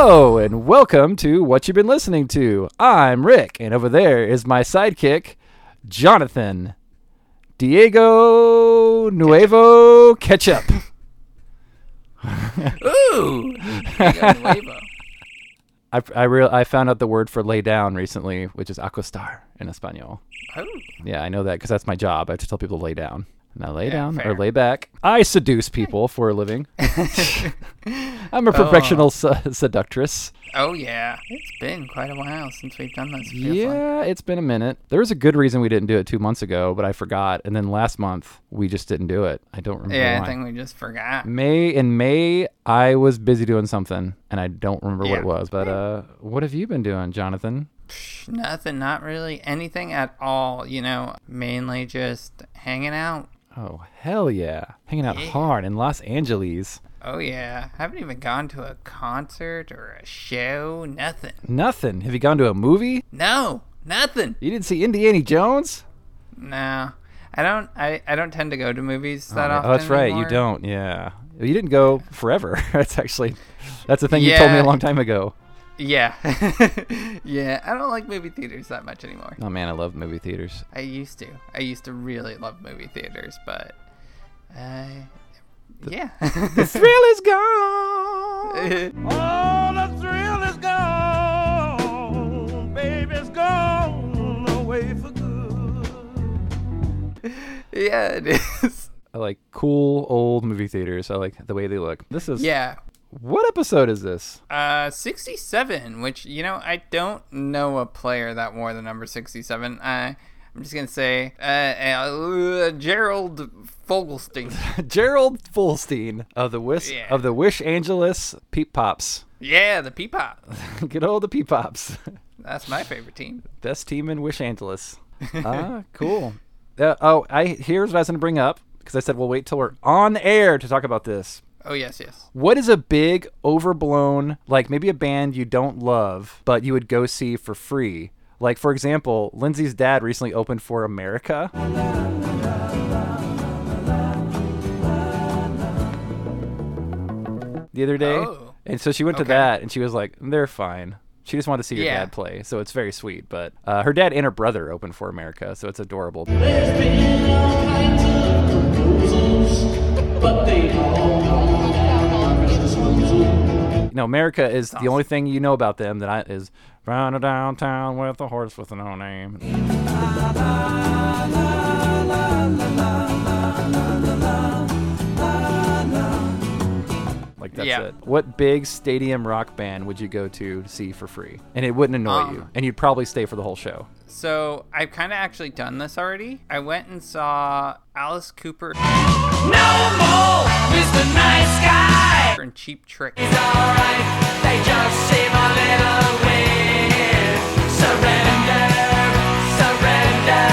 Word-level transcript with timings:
Hello 0.00 0.38
and 0.38 0.64
welcome 0.64 1.16
to 1.16 1.42
What 1.42 1.66
You've 1.66 1.74
Been 1.74 1.88
Listening 1.88 2.28
to. 2.28 2.68
I'm 2.78 3.26
Rick, 3.26 3.56
and 3.58 3.74
over 3.74 3.88
there 3.88 4.24
is 4.24 4.46
my 4.46 4.60
sidekick, 4.60 5.34
Jonathan. 5.88 6.74
Diego 7.58 9.10
Nuevo 9.10 10.14
Ketchup. 10.14 10.62
Ooh. 12.84 13.56
Diego 13.98 14.32
Nuevo. 14.34 14.80
I 15.92 16.02
I, 16.14 16.22
real, 16.22 16.48
I 16.52 16.62
found 16.62 16.88
out 16.88 17.00
the 17.00 17.08
word 17.08 17.28
for 17.28 17.42
lay 17.42 17.60
down 17.60 17.96
recently, 17.96 18.44
which 18.44 18.70
is 18.70 18.78
acostar 18.78 19.40
in 19.58 19.68
Espanol. 19.68 20.20
Oh. 20.54 20.64
Yeah, 21.04 21.24
I 21.24 21.28
know 21.28 21.42
that 21.42 21.54
because 21.54 21.70
that's 21.70 21.88
my 21.88 21.96
job. 21.96 22.30
I 22.30 22.34
have 22.34 22.38
to 22.38 22.46
tell 22.46 22.56
people 22.56 22.78
to 22.78 22.84
lay 22.84 22.94
down. 22.94 23.26
Now 23.56 23.72
lay 23.72 23.86
Yeah, 23.86 23.92
down 23.92 24.14
fair. 24.16 24.30
or 24.32 24.36
lay 24.38 24.50
back. 24.50 24.88
I 25.02 25.22
seduce 25.22 25.68
people 25.68 26.06
for 26.08 26.28
a 26.28 26.34
living. 26.34 26.66
I'm 28.32 28.46
a 28.46 28.50
Oh. 28.50 28.52
professional 28.52 29.10
se- 29.10 29.52
seductress. 29.52 30.32
Oh 30.54 30.72
yeah. 30.72 31.18
It's 31.28 31.50
been 31.60 31.86
quite 31.88 32.10
a 32.10 32.14
while 32.14 32.50
since 32.50 32.78
we've 32.78 32.92
done 32.94 33.12
this. 33.12 33.28
it 33.28 33.32
feels 33.32 33.46
like. 33.46 33.56
Yeah, 33.56 34.02
it's 34.02 34.20
been 34.22 34.38
a 34.38 34.42
minute. 34.42 34.78
There 34.88 34.98
was 35.00 35.10
a 35.10 35.14
good 35.14 35.36
reason 35.36 35.60
we 35.60 35.68
didn't 35.68 35.86
do 35.88 35.98
it 35.98 36.06
two 36.06 36.18
months 36.18 36.40
ago, 36.40 36.74
but 36.74 36.84
I 36.84 36.92
forgot. 36.92 37.40
And 37.44 37.54
then 37.54 37.70
last 37.70 37.98
month 37.98 38.40
we 38.50 38.68
just 38.68 38.88
didn't 38.88 39.08
do 39.08 39.24
it. 39.24 39.42
I 39.52 39.60
don't 39.60 39.76
remember 39.76 39.96
Yeah, 39.96 40.18
why. 40.20 40.24
I 40.24 40.28
think 40.28 40.44
we 40.44 40.52
just 40.52 40.76
forgot. 40.76 41.26
May 41.26 41.68
in 41.68 41.96
May 41.96 42.48
I 42.64 42.94
was 42.94 43.18
busy 43.18 43.44
doing 43.44 43.66
something, 43.66 44.14
and 44.30 44.40
I 44.40 44.48
don't 44.48 44.82
remember 44.82 45.04
what 45.06 45.18
it 45.18 45.24
was. 45.24 45.50
But 45.50 45.68
uh, 45.68 46.02
what 46.20 46.42
have 46.42 46.54
you 46.54 46.66
been 46.66 46.82
doing, 46.82 47.12
Jonathan? 47.12 47.68
Psh, 47.88 48.28
Nothing, 48.28 48.78
not 48.78 49.02
really 49.02 49.40
anything 49.44 49.92
at 49.92 50.14
all. 50.20 50.66
You 50.66 50.80
know, 50.82 51.16
mainly 51.26 51.86
just 51.86 52.32
hanging 52.54 52.94
out. 52.94 53.28
Oh 53.58 53.84
hell 53.96 54.30
yeah, 54.30 54.64
hanging 54.86 55.04
out 55.04 55.18
Yeah. 55.18 55.30
hard 55.30 55.64
in 55.64 55.74
Los 55.74 56.00
Angeles. 56.02 56.80
Oh 57.02 57.18
yeah. 57.18 57.70
I 57.76 57.82
Haven't 57.82 57.98
even 57.98 58.20
gone 58.20 58.46
to 58.48 58.62
a 58.62 58.76
concert 58.84 59.72
or 59.72 59.98
a 60.00 60.06
show. 60.06 60.84
Nothing. 60.88 61.32
Nothing. 61.46 62.02
Have 62.02 62.12
you 62.12 62.20
gone 62.20 62.38
to 62.38 62.48
a 62.48 62.54
movie? 62.54 63.04
No. 63.10 63.62
Nothing. 63.84 64.36
You 64.38 64.50
didn't 64.50 64.64
see 64.64 64.84
Indiana 64.84 65.22
Jones? 65.22 65.82
No. 66.36 66.92
I 67.34 67.42
don't. 67.42 67.68
I, 67.76 68.02
I 68.06 68.14
don't 68.14 68.32
tend 68.32 68.52
to 68.52 68.56
go 68.56 68.72
to 68.72 68.82
movies 68.82 69.28
oh, 69.32 69.34
that 69.36 69.50
oh, 69.50 69.54
often. 69.54 69.70
Oh, 69.70 69.72
that's 69.72 69.88
right. 69.88 70.14
You 70.14 70.28
don't. 70.28 70.64
Yeah, 70.64 71.12
you 71.40 71.52
didn't 71.52 71.70
go 71.70 71.98
forever. 72.12 72.62
that's 72.72 72.98
actually 72.98 73.34
that's 73.86 74.02
the 74.02 74.08
thing 74.08 74.22
you 74.22 74.36
told 74.36 74.52
me 74.52 74.58
a 74.58 74.64
long 74.64 74.78
time 74.78 74.98
ago. 74.98 75.34
Yeah. 75.78 76.14
yeah. 77.24 77.60
I 77.64 77.74
don't 77.74 77.90
like 77.90 78.08
movie 78.08 78.30
theaters 78.30 78.68
that 78.68 78.84
much 78.84 79.04
anymore. 79.04 79.36
Oh 79.40 79.48
man, 79.48 79.68
I 79.68 79.72
love 79.72 79.94
movie 79.94 80.18
theaters. 80.18 80.64
I 80.74 80.80
used 80.80 81.18
to. 81.20 81.28
I 81.54 81.60
used 81.60 81.84
to 81.84 81.92
really 81.92 82.36
love 82.36 82.60
movie 82.62 82.88
theaters, 82.88 83.38
but 83.46 83.76
uh, 84.56 84.88
yeah. 85.88 86.10
The 86.20 86.66
thrill 86.66 87.02
is 87.12 87.20
gone. 87.20 89.06
All 89.12 89.74
the 89.74 89.88
thrill 90.00 90.42
is 90.42 90.56
gone, 91.38 92.74
baby's 92.74 93.28
gone 93.30 94.48
away 94.48 94.94
for 94.94 95.10
good. 95.10 95.86
yeah, 97.72 98.08
it 98.16 98.26
is. 98.26 98.90
I 99.14 99.18
like 99.18 99.38
cool 99.52 100.06
old 100.10 100.44
movie 100.44 100.66
theaters. 100.68 101.10
I 101.10 101.14
like 101.16 101.46
the 101.46 101.54
way 101.54 101.66
they 101.66 101.78
look. 101.78 102.04
This 102.10 102.28
is 102.28 102.42
Yeah. 102.42 102.76
What 103.10 103.46
episode 103.48 103.88
is 103.88 104.02
this? 104.02 104.42
Uh, 104.50 104.90
67, 104.90 106.00
which, 106.02 106.26
you 106.26 106.42
know, 106.42 106.56
I 106.56 106.82
don't 106.90 107.22
know 107.32 107.78
a 107.78 107.86
player 107.86 108.34
that 108.34 108.54
wore 108.54 108.74
the 108.74 108.82
number 108.82 109.06
67. 109.06 109.78
Uh, 109.78 110.14
I'm 110.54 110.62
just 110.62 110.74
going 110.74 110.86
to 110.86 110.92
say 110.92 111.32
uh, 111.40 111.42
uh, 111.42 112.70
Gerald 112.72 113.50
Fogelstein. 113.88 114.88
Gerald 114.88 115.42
Fulstein 115.52 116.26
of 116.36 116.50
the 116.52 116.60
Wish 116.60 116.90
Yeah. 116.90 117.06
of 117.10 117.22
the 117.22 117.32
Wish 117.32 117.62
Angeles 117.62 118.34
Peep 118.50 118.72
Pops. 118.74 119.24
yeah, 119.40 119.80
the 119.80 119.90
Peepop. 119.90 120.36
Good 120.88 121.04
old 121.04 121.22
the 121.22 121.28
Peep 121.28 121.48
Pops. 121.48 121.96
That's 122.38 122.68
my 122.68 122.82
favorite 122.82 123.16
team. 123.16 123.42
Best 123.62 123.88
team 123.88 124.08
in 124.10 124.20
Wish 124.20 124.40
Angeles. 124.40 124.96
ah, 125.34 125.82
cool. 125.94 126.34
Uh, 126.78 126.94
oh, 127.00 127.26
I 127.28 127.46
here's 127.46 127.90
what 127.90 127.96
I 127.96 128.00
was 128.02 128.08
gonna 128.08 128.18
bring 128.18 128.38
up 128.38 128.60
because 128.78 128.94
I 128.94 129.00
said 129.00 129.16
we'll 129.16 129.28
wait 129.28 129.46
till 129.46 129.58
we're 129.58 129.72
on 129.82 130.16
air 130.18 130.58
to 130.58 130.68
talk 130.68 130.84
about 130.84 131.02
this. 131.04 131.42
Oh, 131.64 131.74
yes, 131.74 132.00
yes. 132.00 132.30
What 132.32 132.56
is 132.56 132.68
a 132.68 132.76
big, 132.76 133.26
overblown, 133.44 134.38
like 134.46 134.70
maybe 134.70 134.88
a 134.88 134.94
band 134.94 135.36
you 135.36 135.44
don't 135.44 135.78
love, 135.80 136.40
but 136.44 136.64
you 136.64 136.72
would 136.72 136.88
go 136.88 137.04
see 137.06 137.36
for 137.36 137.54
free? 137.54 138.10
Like, 138.40 138.56
for 138.58 138.70
example, 138.72 139.30
Lindsay's 139.34 139.74
dad 139.74 140.02
recently 140.02 140.32
opened 140.32 140.62
for 140.62 140.84
America. 140.84 141.50
The 147.72 147.82
other 147.84 147.98
day. 147.98 148.14
Oh. 148.16 148.54
And 148.66 148.80
so 148.80 148.92
she 148.92 149.04
went 149.04 149.18
to 149.18 149.24
that 149.24 149.62
and 149.62 149.70
she 149.70 149.80
was 149.80 149.94
like, 149.94 150.14
they're 150.20 150.46
fine. 150.46 150.96
She 151.24 151.36
just 151.36 151.46
wanted 151.46 151.62
to 151.62 151.66
see 151.66 151.76
her 151.76 151.82
Yeah. 151.84 151.98
dad 152.00 152.12
play. 152.12 152.42
So 152.42 152.58
it's 152.58 152.72
very 152.72 152.92
sweet. 152.92 153.28
But 153.28 153.52
uh, 153.64 153.82
her 153.82 153.92
dad 153.92 154.12
and 154.12 154.24
her 154.24 154.30
brother 154.30 154.72
opened 154.72 154.94
for 154.96 155.08
America. 155.08 155.54
So 155.54 155.68
it's 155.68 155.78
adorable. 155.78 156.24
Know, 163.98 164.04
America 164.04 164.48
is 164.48 164.70
the 164.70 164.86
only 164.86 165.02
thing 165.02 165.26
you 165.26 165.40
know 165.40 165.54
about 165.54 165.76
them 165.76 165.98
that 165.98 166.08
I, 166.08 166.20
is 166.20 166.52
round 166.86 167.20
downtown 167.20 167.96
with 167.96 168.20
a 168.20 168.28
horse 168.28 168.56
with 168.56 168.70
no 168.70 168.94
name. 168.94 169.38
Like 177.40 177.54
that's 177.54 177.66
Yeah. 177.68 177.82
it. 177.82 177.94
What 178.04 178.36
big 178.36 178.66
stadium 178.66 179.26
rock 179.26 179.56
band 179.56 179.86
would 179.86 180.00
you 180.00 180.08
go 180.08 180.26
to 180.28 180.62
to 180.62 180.68
see 180.68 180.92
for 180.92 181.06
free? 181.06 181.38
And 181.54 181.64
it 181.64 181.70
wouldn't 181.70 181.94
annoy 181.94 182.10
Um, 182.12 182.34
you, 182.34 182.48
and 182.54 182.64
you'd 182.64 182.76
probably 182.76 183.04
stay 183.04 183.26
for 183.26 183.36
the 183.36 183.42
whole 183.42 183.56
show. 183.56 183.86
So 184.08 184.64
I've 184.72 184.90
kind 184.90 185.12
of 185.12 185.16
actually 185.16 185.50
done 185.50 185.78
this 185.78 185.98
already. 185.98 186.40
I 186.50 186.58
went 186.60 186.88
and 186.88 187.02
saw 187.02 187.76
Alice 187.94 188.30
Cooper 188.30 188.72
No 188.74 188.80
more 188.80 190.48
Mr. 190.72 191.04
Nice 191.14 191.60
Guy. 191.64 192.36
and 192.40 192.54
Cheap 192.54 192.86
Trick. 192.86 193.14
It's 193.16 193.36
alright, 193.36 194.04
they 194.42 194.58
just 194.64 194.96
seem 195.08 195.30
a 195.32 195.48
little 195.60 196.12
weird. 196.24 197.40
Surrender, 197.70 198.68
surrender, 199.58 200.48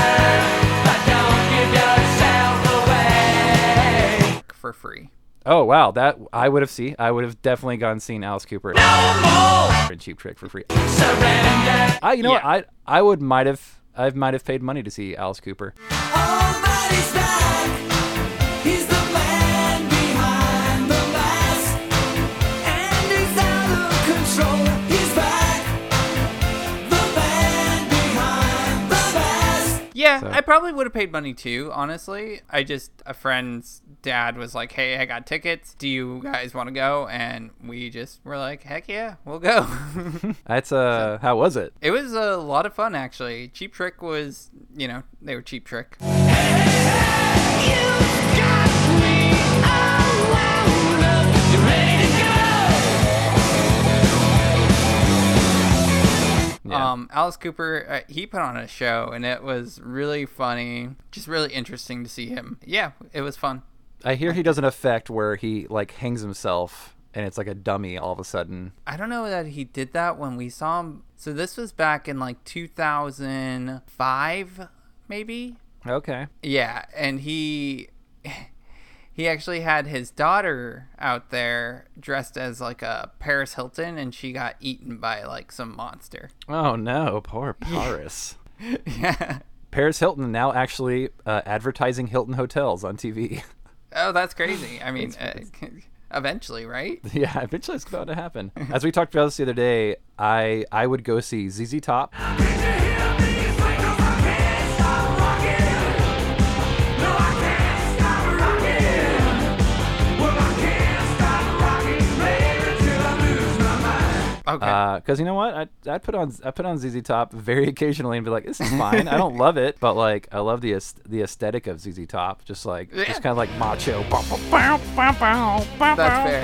but 0.83 0.99
don't 1.07 1.43
give 1.55 1.71
yourself 1.79 2.57
away. 2.85 4.41
for 4.53 4.73
free. 4.73 5.09
Oh 5.47 5.63
wow, 5.63 5.91
that 5.91 6.17
I 6.33 6.49
would 6.49 6.63
have 6.63 6.71
seen. 6.71 6.95
I 6.97 7.11
would 7.11 7.23
have 7.23 7.39
definitely 7.41 7.77
gone 7.77 7.91
and 7.93 8.01
seen 8.03 8.23
Alice 8.23 8.45
Cooper 8.45 8.73
No 8.73 8.81
more 8.81 9.91
and 9.91 10.01
Cheap 10.01 10.17
Trick 10.17 10.39
for 10.39 10.49
free. 10.49 10.63
surrender. 10.69 11.99
I, 12.01 12.13
you 12.17 12.23
know 12.23 12.33
Yeah. 12.33 12.43
what? 12.45 12.67
I 12.87 12.97
I 12.97 13.01
would 13.01 13.21
might 13.21 13.45
have 13.45 13.79
I 13.95 14.09
might 14.09 14.33
have 14.33 14.43
paid 14.43 14.63
money 14.63 14.81
to 14.81 14.89
see 14.89 15.15
Alice 15.15 15.39
Cooper. 15.39 15.73
Yeah, 30.05 30.19
So- 30.19 30.29
I 30.29 30.41
probably 30.41 30.71
would 30.71 30.85
have 30.85 30.93
paid 30.93 31.11
money 31.11 31.33
too, 31.33 31.71
honestly. 31.73 32.41
I 32.47 32.61
just, 32.63 32.91
a 33.07 33.13
friend's 33.15 33.81
dad 34.03 34.37
was 34.37 34.53
like, 34.53 34.71
hey, 34.73 34.97
I 34.99 35.05
got 35.05 35.25
tickets. 35.25 35.73
Do 35.73 35.87
you 35.87 36.21
guys 36.21 36.53
want 36.53 36.67
to 36.67 36.73
go? 36.73 37.07
And 37.07 37.49
we 37.63 37.89
just 37.89 38.19
were 38.23 38.37
like, 38.37 38.61
heck 38.61 38.87
yeah, 38.87 39.15
we'll 39.25 39.39
go. 39.39 39.65
That's 40.45 40.71
uh, 40.71 41.17
how 41.23 41.37
was 41.37 41.57
it? 41.57 41.73
it 41.81 41.89
was 41.89 42.13
a 42.13 42.37
lot 42.37 42.67
of 42.67 42.75
fun, 42.75 42.93
actually. 42.93 43.47
Cheap 43.47 43.73
Trick 43.73 44.03
was, 44.03 44.51
you 44.77 44.87
know, 44.87 45.01
they 45.23 45.33
were 45.33 45.41
Cheap 45.41 45.65
Trick. 45.65 45.97
Yeah. 56.77 56.91
Um, 56.91 57.09
Alice 57.11 57.37
Cooper, 57.37 57.85
uh, 57.89 58.01
he 58.11 58.25
put 58.25 58.41
on 58.41 58.57
a 58.57 58.67
show 58.67 59.11
and 59.13 59.23
it 59.25 59.43
was 59.43 59.79
really 59.81 60.25
funny, 60.25 60.89
just 61.11 61.27
really 61.27 61.53
interesting 61.53 62.03
to 62.03 62.09
see 62.09 62.27
him. 62.27 62.59
Yeah, 62.65 62.91
it 63.13 63.21
was 63.21 63.37
fun. 63.37 63.61
I 64.03 64.15
hear 64.15 64.33
he 64.33 64.43
does 64.43 64.57
an 64.57 64.65
effect 64.65 65.09
where 65.09 65.35
he 65.35 65.67
like 65.67 65.91
hangs 65.93 66.21
himself 66.21 66.95
and 67.13 67.25
it's 67.25 67.37
like 67.37 67.47
a 67.47 67.55
dummy 67.55 67.97
all 67.97 68.11
of 68.11 68.19
a 68.19 68.23
sudden. 68.23 68.73
I 68.85 68.97
don't 68.97 69.09
know 69.09 69.27
that 69.29 69.47
he 69.47 69.63
did 69.63 69.93
that 69.93 70.19
when 70.19 70.35
we 70.35 70.49
saw 70.49 70.81
him. 70.81 71.03
So 71.15 71.33
this 71.33 71.57
was 71.57 71.71
back 71.71 72.07
in 72.07 72.19
like 72.19 72.43
2005, 72.43 74.67
maybe. 75.07 75.55
Okay. 75.87 76.27
Yeah, 76.43 76.85
and 76.95 77.21
he 77.21 77.89
he 79.15 79.29
actually 79.29 79.61
had 79.61 79.87
his 79.87 80.11
daughter 80.11 80.89
out 80.99 81.29
there 81.29 81.85
dressed 81.97 82.37
as 82.37 82.59
like 82.59 82.81
a 82.81 83.11
Paris 83.19 83.53
Hilton, 83.53 83.97
and 83.97 84.13
she 84.13 84.33
got 84.33 84.57
eaten 84.59 84.97
by 84.97 85.23
like 85.23 85.51
some 85.53 85.73
monster. 85.75 86.29
Oh 86.49 86.75
no, 86.75 87.21
poor 87.23 87.53
Paris. 87.59 88.35
yeah. 88.85 89.39
Paris 89.71 89.99
Hilton 89.99 90.31
now 90.33 90.51
actually 90.53 91.09
uh, 91.25 91.41
advertising 91.45 92.07
Hilton 92.07 92.33
hotels 92.35 92.83
on 92.83 92.97
TV. 92.97 93.41
Oh, 93.97 94.11
that's 94.11 94.33
crazy. 94.33 94.81
I 94.83 94.91
mean, 94.91 95.13
uh, 95.17 95.39
eventually, 96.11 96.65
right? 96.65 96.99
Yeah, 97.13 97.39
eventually 97.41 97.75
it's 97.77 97.85
about 97.87 98.07
to 98.07 98.15
happen. 98.15 98.51
As 98.69 98.83
we 98.83 98.91
talked 98.91 99.15
about 99.15 99.25
this 99.27 99.37
the 99.37 99.43
other 99.43 99.53
day, 99.53 99.95
I 100.19 100.65
I 100.69 100.85
would 100.85 101.05
go 101.05 101.21
see 101.21 101.47
ZZ 101.47 101.79
Top. 101.79 102.13
Okay. 114.55 114.95
Because 114.95 115.19
you 115.19 115.25
know 115.25 115.33
what, 115.33 115.53
I 115.55 115.67
I 115.87 115.97
put 115.97 116.15
on 116.15 116.33
I 116.43 116.51
put 116.51 116.65
on 116.65 116.77
ZZ 116.77 117.01
Top 117.03 117.31
very 117.33 117.67
occasionally 117.73 118.17
and 118.17 118.25
be 118.25 118.31
like, 118.31 118.45
this 118.45 118.59
is 118.61 118.69
fine. 118.71 119.07
I 119.07 119.17
don't 119.17 119.37
love 119.37 119.57
it, 119.57 119.77
but 119.79 119.95
like 119.95 120.27
I 120.31 120.39
love 120.39 120.61
the 120.61 120.73
the 121.07 121.21
aesthetic 121.21 121.67
of 121.67 121.79
ZZ 121.79 122.05
Top, 122.07 122.43
just 122.45 122.65
like 122.65 122.89
Yeah. 122.93 123.05
just 123.05 123.21
kind 123.21 123.31
of 123.31 123.37
like 123.37 123.49
macho. 123.57 124.03
That's 125.97 126.29
fair. 126.29 126.41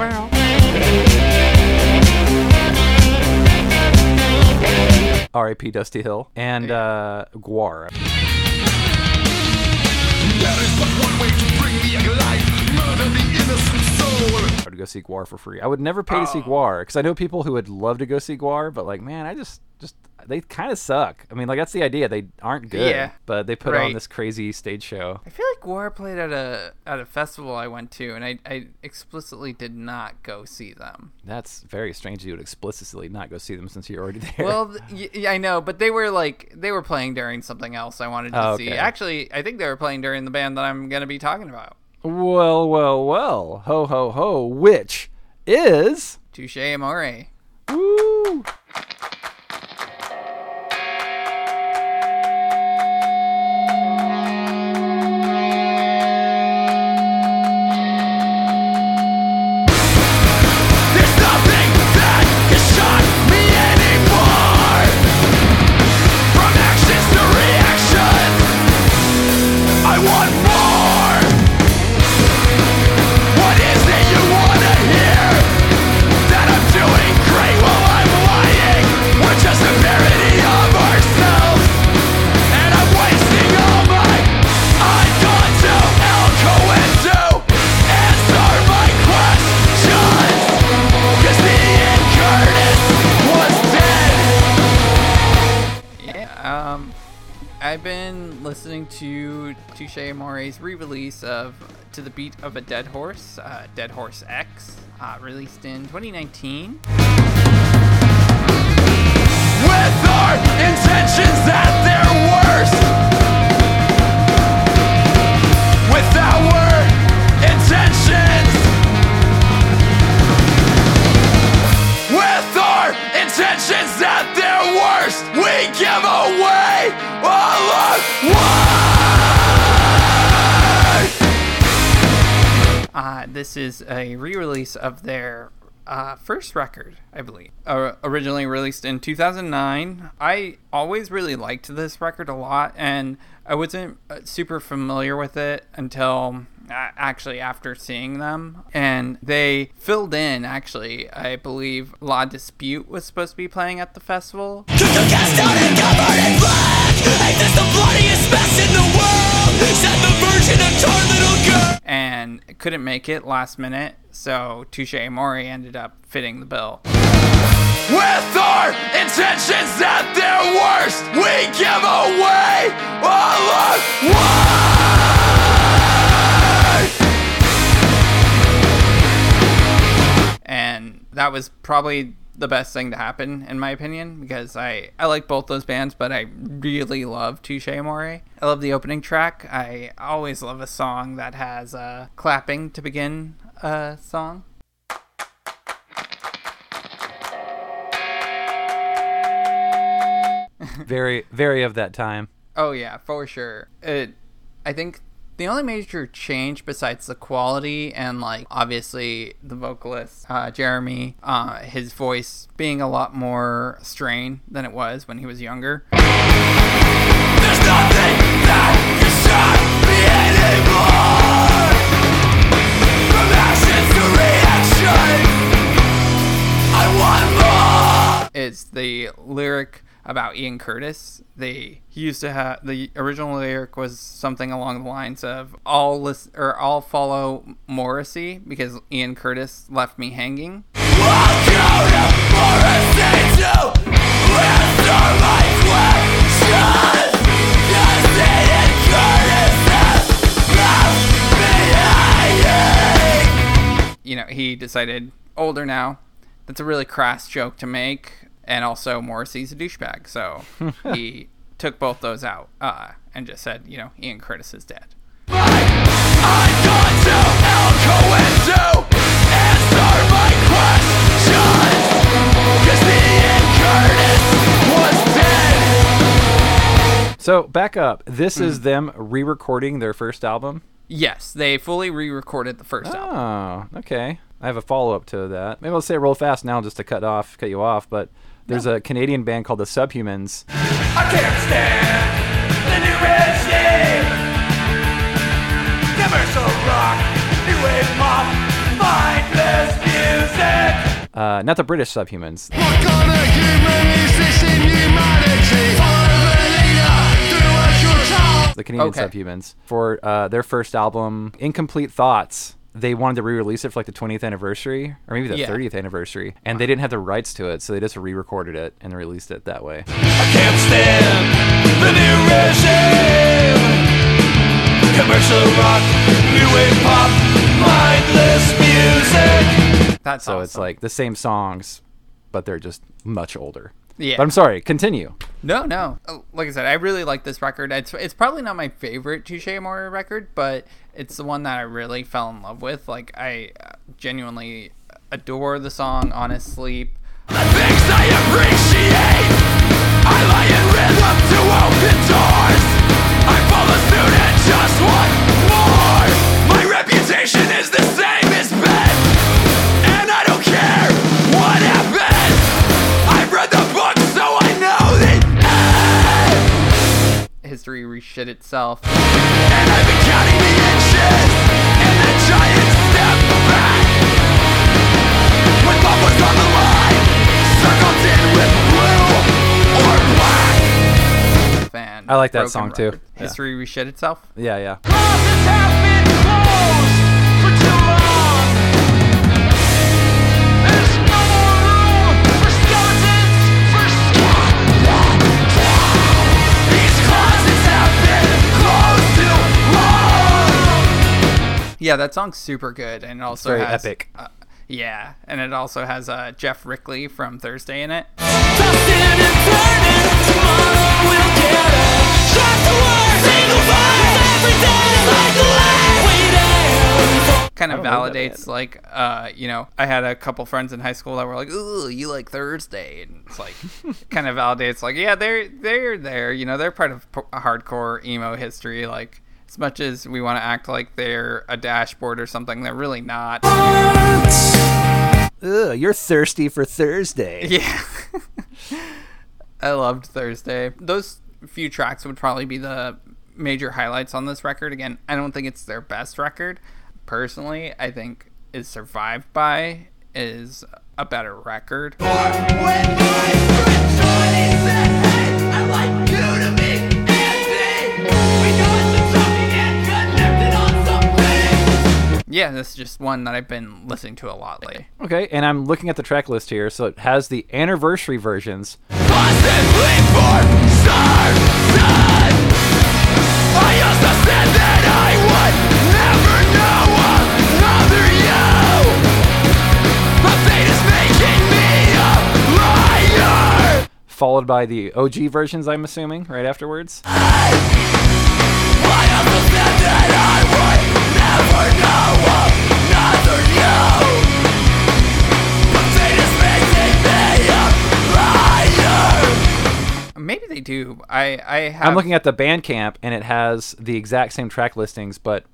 R.I.P. 5.34 5.72
Dusty 5.72 6.02
Hill 6.02 6.30
and 6.36 6.70
uh, 6.72 7.26
GWAR. 7.36 7.90
I 14.62 14.66
would 14.66 14.78
go 14.78 14.86
see 14.86 15.02
GWAR 15.02 15.28
for 15.28 15.38
free. 15.38 15.60
I 15.62 15.68
would 15.68 15.80
never 15.80 16.04
pay 16.04 16.16
to 16.16 16.22
Oh. 16.22 16.26
see 16.26 16.40
GWAR 16.42 16.82
because 16.82 16.96
I 16.96 17.02
know 17.02 17.14
people 17.16 17.44
who 17.44 17.54
would 17.54 17.70
love 17.70 17.98
to 18.00 18.06
go 18.06 18.20
see 18.20 18.38
GWAR, 18.38 18.74
but 18.74 18.86
like, 18.86 19.02
man, 19.02 19.26
I 19.26 19.34
just 19.36 19.62
just 19.80 19.96
they 20.28 20.40
kind 20.42 20.72
of 20.72 20.78
suck. 20.78 21.26
I 21.32 21.34
mean, 21.34 21.48
like 21.48 21.58
that's 21.58 21.72
the 21.72 21.82
idea. 21.82 22.08
They 22.08 22.26
aren't 22.44 22.70
good, 22.70 22.92
Yeah. 22.92 23.12
but 23.26 23.48
they 23.48 23.56
put 23.56 23.74
on 23.74 23.94
this 23.94 24.06
crazy 24.06 24.52
stage 24.52 24.84
show. 24.84 25.20
I 25.26 25.30
feel 25.32 25.46
like 25.56 25.62
GWAR 25.64 25.96
played 25.96 26.20
at 26.20 26.32
a 26.32 26.74
at 26.86 27.00
a 27.00 27.06
festival 27.06 27.56
I 27.56 27.66
went 27.66 27.90
to, 27.94 28.14
and 28.14 28.24
I, 28.24 28.38
I 28.46 28.68
explicitly 28.84 29.52
did 29.54 29.76
not 29.76 30.22
go 30.22 30.46
see 30.46 30.74
them. 30.74 31.12
That's 31.26 31.62
very 31.64 31.92
strange. 31.94 32.24
You 32.24 32.34
would 32.34 32.40
explicitly 32.42 33.10
not 33.10 33.32
go 33.32 33.40
see 33.40 33.56
them 33.56 33.68
since 33.68 33.90
you're 33.90 34.04
already 34.04 34.20
there. 34.38 34.46
Well, 34.46 34.68
th- 34.70 34.82
y- 35.16 35.22
y- 35.24 35.34
I 35.34 35.38
know, 35.40 35.60
but 35.60 35.80
they 35.80 35.90
were 35.90 36.12
like 36.12 36.54
they 36.56 36.72
were 36.72 36.84
playing 36.84 37.16
during 37.16 37.42
something 37.42 37.76
else 37.76 38.00
I 38.00 38.08
wanted 38.08 38.34
to 38.34 38.50
Oh, 38.50 38.58
see. 38.58 38.70
Actually, 38.70 39.34
I 39.34 39.42
think 39.42 39.58
they 39.58 39.66
were 39.66 39.76
playing 39.78 40.02
during 40.02 40.26
the 40.26 40.32
band 40.32 40.56
that 40.60 40.66
I'm 40.66 40.88
gonna 40.90 41.08
be 41.08 41.18
talking 41.18 41.50
about. 41.50 41.78
Well, 42.04 42.68
well, 42.68 43.06
well, 43.06 43.64
ho, 43.66 43.86
ho, 43.86 44.12
ho. 44.12 44.46
Which 44.46 45.10
is 45.46 46.18
Touche 46.34 46.58
Amore. 46.58 47.28
woo. 47.70 48.44
Listening 98.82 99.54
to 99.56 99.76
Touche 99.76 99.98
Amore's 99.98 100.60
re-release 100.60 101.24
of 101.24 101.54
"To 101.94 102.02
the 102.02 102.10
Beat 102.10 102.34
of 102.42 102.56
a 102.56 102.62
Dead 102.62 102.88
Horse," 102.88 103.38
uh, 103.38 103.68
Dead 103.76 103.92
Horse 103.92 104.24
X, 104.28 104.78
uh, 105.00 105.18
released 105.22 105.66
in 105.66 105.82
2019. 105.88 106.80
With 109.64 109.98
our 110.10 110.36
intentions 110.36 111.48
at 111.48 111.84
their 111.84 112.08
worst. 112.32 113.11
This 133.42 133.58
is 133.58 133.84
a 133.90 134.16
re-release 134.18 134.76
of 134.76 135.02
their 135.02 135.52
uh, 135.88 136.16
first 136.16 136.56
record, 136.56 136.98
I 137.12 137.24
believe. 137.24 137.50
Uh, 137.66 137.94
originally 138.04 138.46
released 138.46 138.86
in 138.86 139.00
2009. 139.00 140.12
I 140.22 140.58
always 140.72 141.10
really 141.10 141.36
liked 141.36 141.76
this 141.76 142.00
record 142.00 142.30
a 142.30 142.36
lot, 142.36 142.76
and 142.78 143.18
I 143.44 143.56
wasn't 143.56 143.98
uh, 144.12 144.20
super 144.26 144.60
familiar 144.60 145.18
with 145.18 145.38
it 145.38 145.66
until 145.74 146.46
uh, 146.70 146.90
actually 146.96 147.40
after 147.40 147.74
seeing 147.74 148.20
them. 148.20 148.62
And 148.76 149.18
they 149.24 149.72
filled 149.76 150.14
in, 150.14 150.46
actually, 150.46 151.10
I 151.10 151.36
believe 151.36 151.96
La 152.00 152.26
Dispute 152.26 152.88
was 152.88 153.06
supposed 153.06 153.32
to 153.32 153.38
be 153.38 153.48
playing 153.48 153.80
at 153.80 153.96
the 153.96 154.00
festival. 154.02 154.66
And 161.84 162.42
covered 162.58 162.74
in 162.74 162.86
black 162.86 163.10
Ain't 163.10 163.18
this 163.18 163.28
the 163.28 163.34
bloodiest 163.34 163.44
mess 163.44 163.44
in 163.44 163.44
the 163.44 163.44
world? 163.44 163.44
Said 163.44 163.44
the 163.44 163.44
virgin 163.44 163.44
and 163.44 163.44
tar 163.44 163.44
little 163.44 163.44
girl 163.44 163.56
and 163.56 163.60
couldn't 163.60 163.60
make 163.60 163.60
it 163.60 163.60
last 163.60 163.60
minute, 163.60 163.96
so 164.12 164.66
Touche 164.72 164.94
Amore 164.94 165.38
ended 165.38 165.76
up 165.76 166.06
fitting 166.08 166.40
the 166.40 166.46
bill. 166.46 166.82
With 167.90 168.38
our 168.38 168.70
intentions 168.70 169.82
at 169.82 170.14
their 170.14 170.42
worst 170.56 171.04
We 171.16 171.48
give 171.58 171.84
away 171.84 172.72
all 173.04 173.50
our 173.52 173.80
worth 174.06 174.62
and 180.46 181.06
that 181.14 181.32
was 181.32 181.50
probably 181.64 182.14
the 182.36 182.48
best 182.48 182.74
thing 182.74 182.92
to 182.92 182.98
happen 182.98 183.46
in 183.48 183.60
my 183.60 183.70
opinion 183.70 184.22
because 184.22 184.56
I 184.56 184.92
I 184.98 185.06
like 185.06 185.28
both 185.28 185.48
those 185.48 185.66
bands 185.66 185.94
but 185.94 186.12
I 186.12 186.28
really 186.38 187.06
love 187.06 187.42
Touche 187.42 187.68
Amore. 187.68 188.22
I 188.42 188.46
love 188.46 188.62
the 188.62 188.74
opening 188.74 189.02
track. 189.02 189.48
I 189.52 189.92
always 189.98 190.42
love 190.42 190.62
a 190.62 190.68
song 190.68 191.18
that 191.18 191.36
has 191.36 191.76
uh, 191.76 192.08
clapping 192.16 192.72
to 192.72 192.82
begin 192.82 193.36
a 193.62 193.98
song. 194.02 194.44
Very, 200.86 201.26
very 201.32 201.64
of 201.64 201.74
that 201.74 201.94
time. 201.94 202.30
Oh 202.56 202.72
yeah, 202.72 202.98
for 202.98 203.26
sure. 203.28 203.70
It 203.82 204.14
I 204.66 204.74
think 204.74 205.02
the 205.38 205.48
only 205.48 205.64
major 205.64 206.06
change 206.08 206.66
besides 206.66 207.08
the 207.08 207.16
quality 207.16 207.94
and 207.94 208.22
like 208.22 208.46
obviously 208.52 209.34
the 209.42 209.56
vocalist 209.56 210.26
uh, 210.30 210.52
Jeremy, 210.52 211.16
uh, 211.24 211.60
his 211.60 211.94
voice 211.94 212.48
being 212.58 212.82
a 212.82 212.90
lot 212.90 213.16
more 213.16 213.80
strained 213.82 214.42
than 214.48 214.66
it 214.66 214.72
was 214.72 215.08
when 215.08 215.18
he 215.18 215.26
was 215.26 215.42
younger. 215.42 215.86
There's 215.92 217.60
nothing 217.66 218.18
that 218.46 218.76
can 219.00 219.12
shock 219.26 219.60
me 219.88 220.00
anymore. 220.28 221.72
From 223.10 223.30
actions 223.34 223.90
to 223.96 224.04
reaction. 224.20 225.22
I 226.74 226.86
want 227.00 227.26
more. 227.42 228.30
It's 228.34 228.64
the 228.66 229.10
lyric 229.18 229.84
about 230.06 230.36
Ian 230.36 230.60
Curtis. 230.60 231.22
They 231.36 231.82
he 231.88 232.02
used 232.02 232.22
to 232.22 232.32
have 232.32 232.66
the 232.66 232.92
original 232.96 233.38
lyric 233.38 233.78
was 233.78 234.00
something 234.00 234.52
along 234.52 234.84
the 234.84 234.90
lines 234.90 235.24
of 235.24 235.56
"I'll 235.66 236.02
list 236.02 236.30
or 236.36 236.60
I'll 236.60 236.82
follow 236.82 237.56
Morrissey 237.68 238.38
because 238.40 238.80
Ian 238.92 239.16
Curtis 239.16 239.66
left 239.70 239.98
me 239.98 240.12
hanging." 240.12 240.64
I'll 240.76 241.46
go 241.46 241.90
to 241.92 242.04
Morrissey 242.34 243.42
to 243.42 243.54
answer 244.32 245.02
my 245.22 245.42
questions 245.66 247.12
Cause 247.72 248.18
Ian 248.18 248.72
Curtis 248.92 249.58
has 249.72 250.04
left 250.56 251.40
me 251.40 251.54
hanging 251.76 254.00
you 254.04 254.16
know, 254.16 254.26
he 254.26 254.56
decided 254.56 255.12
older 255.38 255.66
now. 255.66 256.00
That's 256.46 256.60
a 256.60 256.66
really 256.66 256.86
crass 256.86 257.28
joke 257.30 257.56
to 257.58 257.68
make, 257.68 258.14
and 258.44 258.66
also 258.66 259.02
Morrissey's 259.02 259.52
a 259.52 259.56
douchebag. 259.56 260.08
So 260.08 260.44
he 260.94 261.30
took 261.58 261.80
both 261.80 262.02
those 262.02 262.24
out 262.24 262.50
uh, 262.60 262.92
and 263.14 263.28
just 263.28 263.44
said, 263.44 263.64
you 263.68 263.78
know, 263.78 263.92
Ian 264.02 264.20
Curtis 264.20 264.54
is 264.54 264.66
dead. 264.66 264.96
So 277.22 277.44
back 277.44 277.78
up. 277.78 278.02
This 278.06 278.40
mm. 278.40 278.42
is 278.42 278.62
them 278.62 278.92
re-recording 278.96 279.78
their 279.78 279.94
first 279.94 280.26
album. 280.26 280.64
Yes, 280.88 281.32
they 281.32 281.60
fully 281.60 281.92
re-recorded 281.92 282.58
the 282.58 282.64
first 282.64 282.92
oh, 282.94 282.98
album. 282.98 283.70
Oh, 283.76 283.80
okay. 283.80 284.20
I 284.42 284.48
have 284.48 284.58
a 284.58 284.62
follow 284.62 284.96
up 284.96 285.06
to 285.08 285.28
that. 285.28 285.62
Maybe 285.62 285.72
I'll 285.72 285.82
say 285.82 285.94
it 285.94 286.00
real 286.00 286.16
fast 286.16 286.44
now 286.44 286.62
just 286.62 286.78
to 286.78 286.84
cut 286.84 287.04
off, 287.04 287.38
cut 287.38 287.50
you 287.50 287.62
off. 287.62 287.88
But 287.88 288.10
there's 288.48 288.66
a 288.66 288.80
Canadian 288.82 289.24
band 289.24 289.46
called 289.46 289.60
the 289.60 289.66
Subhumans. 289.66 290.46
I 290.50 291.04
can't 291.10 291.38
stand 291.48 292.12
the 292.68 292.78
new 292.86 292.98
regime. 293.06 294.08
Commercial 296.02 296.50
rock, 296.68 296.98
new 297.48 297.58
wave 297.64 297.92
pop, 297.98 298.26
mindless 298.78 299.72
music. 299.86 301.10
Uh, 301.14 301.42
not 301.44 301.58
the 301.58 301.64
British 301.64 301.90
Subhumans. 301.92 302.50
The 308.56 308.64
Canadian 308.66 308.90
Okay. 308.90 309.02
Subhumans 309.08 309.56
for 309.64 310.00
uh, 310.04 310.28
their 310.28 310.44
first 310.44 310.76
album, 310.76 311.32
Incomplete 311.40 311.92
Thoughts. 311.92 312.56
They 312.74 312.94
wanted 312.94 313.16
to 313.16 313.24
re-release 313.24 313.66
it 313.66 313.74
for 313.74 313.80
like 313.80 313.86
the 313.86 313.92
20th 313.92 314.24
anniversary, 314.24 314.96
or 315.08 315.16
maybe 315.16 315.28
the 315.28 315.38
Yeah. 315.38 315.48
30th 315.48 315.76
anniversary, 315.76 316.36
and 316.46 316.58
they 316.60 316.66
didn't 316.66 316.80
have 316.80 316.90
the 316.92 317.00
rights 317.00 317.34
to 317.36 317.50
it, 317.50 317.62
so 317.62 317.74
they 317.74 317.82
just 317.82 317.98
re-recorded 317.98 318.56
it 318.56 318.74
and 318.80 318.94
released 318.94 319.30
it 319.30 319.44
that 319.44 319.64
way. 319.64 319.84
I 319.88 320.30
can't 320.32 320.58
stand 320.58 321.28
the 321.84 321.92
new 321.92 322.16
regime. 322.32 323.60
Commercial 324.96 325.44
rock, 325.60 325.84
new 326.32 326.48
wave 326.56 326.80
pop, 326.84 327.12
mindless 327.60 328.58
music. 328.60 330.00
That's 330.04 330.24
So 330.26 330.40
it's 330.40 330.58
like 330.58 330.80
the 330.80 330.90
same 330.90 331.16
songs, 331.16 331.82
but 332.32 332.46
they're 332.46 332.60
just 332.60 332.84
much 333.04 333.36
older. 333.36 333.74
Yeah. 334.02 334.18
But 334.18 334.24
I'm 334.24 334.32
sorry. 334.32 334.62
Continue. 334.62 335.14
No, 335.44 335.64
no. 335.66 336.00
Uh, 336.08 336.20
Like 336.34 336.48
I 336.48 336.52
said, 336.52 336.66
I 336.66 336.74
really 336.74 337.04
like 337.04 337.24
this 337.24 337.42
record. 337.42 337.72
It's 337.72 337.94
it's 337.94 338.14
probably 338.14 338.42
not 338.42 338.56
my 338.56 338.70
favorite 338.70 339.26
Touche 339.26 339.48
Amore 339.48 339.90
record, 339.90 340.30
but 340.36 340.66
it's 340.94 341.18
the 341.18 341.24
one 341.24 341.44
that 341.44 341.58
I 341.58 341.62
really 341.62 342.04
fell 342.04 342.30
in 342.30 342.42
love 342.42 342.62
with. 342.62 342.88
Like 342.88 343.12
I 343.16 343.52
uh, 343.64 343.74
genuinely 343.98 344.72
adore 345.12 345.60
the 345.60 345.70
song 345.72 346.12
"Honest 346.12 346.54
Sleep." 346.54 346.98
The 347.28 347.36
things 347.36 347.84
I 347.90 348.06
appreciate. 348.22 349.32
I 350.04 350.18
lie 350.34 350.50
in 350.50 350.66
rhythm 350.74 351.18
to 351.32 351.40
open 351.62 351.98
doors. 352.10 352.64
I 353.24 353.38
follow 353.54 353.78
suit 353.88 354.14
and 354.18 354.38
just 354.50 354.78
want 354.82 355.12
more. 355.54 356.10
My 356.58 356.64
reputation 356.70 357.46
is 357.62 357.70
the 357.70 357.84
same 357.94 358.28
as 358.34 358.50
Ben, 358.52 358.96
and 359.96 360.10
I 360.12 360.24
don't 360.26 360.44
care 360.44 360.90
what 361.38 361.62
happens. 361.62 361.81
Blue 378.72 379.04
or 379.78 379.98
black. 380.16 381.72
Fan. 381.72 382.06
I 382.08 382.16
like 382.16 382.32
that 382.32 382.40
broken 382.40 382.52
song, 382.52 382.72
too. 382.72 382.86
record. 382.86 383.02
Yeah. 383.16 383.22
History 383.24 383.54
reshit 383.56 383.88
itself. 383.88 384.26
Yeah, 384.36 384.58
yeah. 384.58 385.71
Yeah, 401.92 401.98
that 401.98 402.14
song's 402.14 402.38
super 402.38 402.72
good, 402.72 403.04
and 403.04 403.20
it 403.20 403.24
also 403.24 403.50
very 403.50 403.66
has 403.66 403.84
epic. 403.84 404.08
Uh, 404.16 404.30
yeah, 404.70 405.16
and 405.26 405.42
it 405.42 405.52
also 405.52 405.86
has 405.86 406.08
uh, 406.08 406.32
Geoff 406.32 406.66
Rickly 406.66 407.10
from 407.10 407.38
Thursday 407.38 407.84
in 407.84 407.92
it. 407.92 408.06
Tossing 408.16 408.96
and 408.96 409.36
turning, 409.44 410.24
tomorrow 410.32 410.88
we'll 411.04 411.32
get 411.36 411.52
it. 411.52 412.32
Just 412.32 412.64
the 412.64 412.72
word, 412.80 413.20
single 413.28 413.64
verse, 413.68 414.16
every 414.24 414.56
day 414.64 414.88
is 414.88 415.04
like 415.12 415.34
the 415.36 415.44
last. 415.52 416.08
Waiting 416.08 417.20
for 417.28 417.56
Kind 417.56 417.72
of 417.74 417.80
I 417.82 417.84
don't 417.84 417.92
know 417.92 418.10
that 418.10 418.14
validates, 418.14 418.48
like, 418.48 418.82
uh, 418.90 419.30
you 419.36 419.50
know, 419.50 419.68
I 419.78 419.86
had 419.86 420.06
a 420.06 420.16
couple 420.16 420.46
friends 420.46 420.72
in 420.72 420.80
high 420.80 420.94
school 420.94 421.18
that 421.18 421.28
were 421.28 421.36
like, 421.36 421.50
"Ooh, 421.50 421.90
you 421.90 422.08
like 422.08 422.32
Thursday," 422.32 423.02
and 423.02 423.26
it's 423.28 423.38
like, 423.38 423.54
kind 424.10 424.28
of 424.28 424.38
validates, 424.38 424.82
like, 424.82 424.96
yeah, 424.96 425.16
they're 425.16 425.50
they're 425.50 425.98
there, 425.98 426.32
you 426.32 426.46
know, 426.46 426.56
they're 426.56 426.72
part 426.72 426.94
of 426.94 427.12
po- 427.12 427.28
hardcore 427.34 428.02
emo 428.06 428.38
history, 428.38 428.88
like. 428.88 429.21
As 429.52 429.58
much 429.58 429.82
as 429.82 430.08
we 430.08 430.22
want 430.22 430.38
to 430.40 430.42
act 430.42 430.70
like 430.70 430.96
they're 430.96 431.44
a 431.50 431.58
dashboard 431.58 432.22
or 432.22 432.26
something, 432.26 432.64
they're 432.64 432.74
really 432.74 433.02
not. 433.02 433.42
Ugh, 435.44 435.78
you're 435.78 435.94
thirsty 435.94 436.48
for 436.48 436.64
Thursday. 436.64 437.48
Yeah. 437.50 437.82
I 439.62 439.72
loved 439.72 440.06
Thursday. 440.06 440.72
Those 440.80 441.20
few 441.46 441.68
tracks 441.70 442.06
would 442.06 442.16
probably 442.16 442.46
be 442.46 442.60
the 442.60 442.98
major 443.36 443.72
highlights 443.72 444.14
on 444.14 444.26
this 444.26 444.46
record. 444.46 444.72
Again, 444.72 445.00
I 445.10 445.18
don't 445.18 445.34
think 445.34 445.48
it's 445.48 445.66
their 445.66 445.82
best 445.82 446.18
record. 446.18 446.62
Personally, 447.06 447.74
I 447.78 447.92
think 447.92 448.32
Is 448.54 448.70
Survived 448.70 449.34
By 449.34 449.90
is 450.16 450.64
a 450.98 451.04
better 451.04 451.36
record. 451.36 451.98
Yeah, 462.42 462.50
this 462.50 462.70
is 462.70 462.76
just 462.76 463.00
one 463.00 463.26
that 463.26 463.36
I've 463.36 463.48
been 463.48 463.88
listening 463.88 464.16
to 464.16 464.32
a 464.32 464.34
lot 464.34 464.66
lately. 464.66 464.88
Okay, 465.00 465.28
and 465.28 465.46
I'm 465.46 465.66
looking 465.66 465.90
at 465.90 465.96
the 465.96 466.02
track 466.02 466.28
list 466.28 466.50
here, 466.50 466.72
so 466.72 466.86
it 466.86 466.98
has 466.98 467.28
the 467.28 467.46
anniversary 467.54 468.18
versions. 468.18 468.80
Possibly 468.90 469.98
for 470.10 470.42
certain. 470.82 471.38
I 473.54 473.78
also 473.86 474.10
said 474.26 474.48
that 474.58 474.82
I 474.90 475.14
would 475.22 475.54
never 475.94 476.42
know 476.58 476.98
another 477.62 478.10
you. 478.26 478.50
But 480.26 480.42
fate 480.50 480.66
is 480.66 480.82
making 480.90 481.46
me 481.54 481.94
a 481.94 482.10
liar. 482.58 483.86
Followed 484.08 484.48
by 484.48 484.66
the 484.66 484.92
OG 484.94 485.30
versions, 485.30 485.68
I'm 485.68 485.84
assuming, 485.84 486.24
right 486.24 486.48
afterwards. 486.48 487.04
I 487.06 487.52
also 489.14 489.38
that 489.54 490.10
I 490.10 490.42
would 490.50 490.82
never 491.22 491.66
know 491.82 492.21
Maybe 500.18 500.46
they 500.48 500.62
do. 500.62 501.00
I 501.10 501.40
I 501.46 501.58
have. 501.70 501.88
I'm 501.88 501.96
looking 501.96 502.14
at 502.14 502.24
the 502.24 502.32
Bandcamp, 502.32 502.96
and 503.02 503.14
it 503.14 503.24
has 503.24 503.76
the 503.80 503.98
exact 503.98 504.34
same 504.34 504.50
track 504.50 504.76
listings, 504.78 505.18
but 505.18 505.46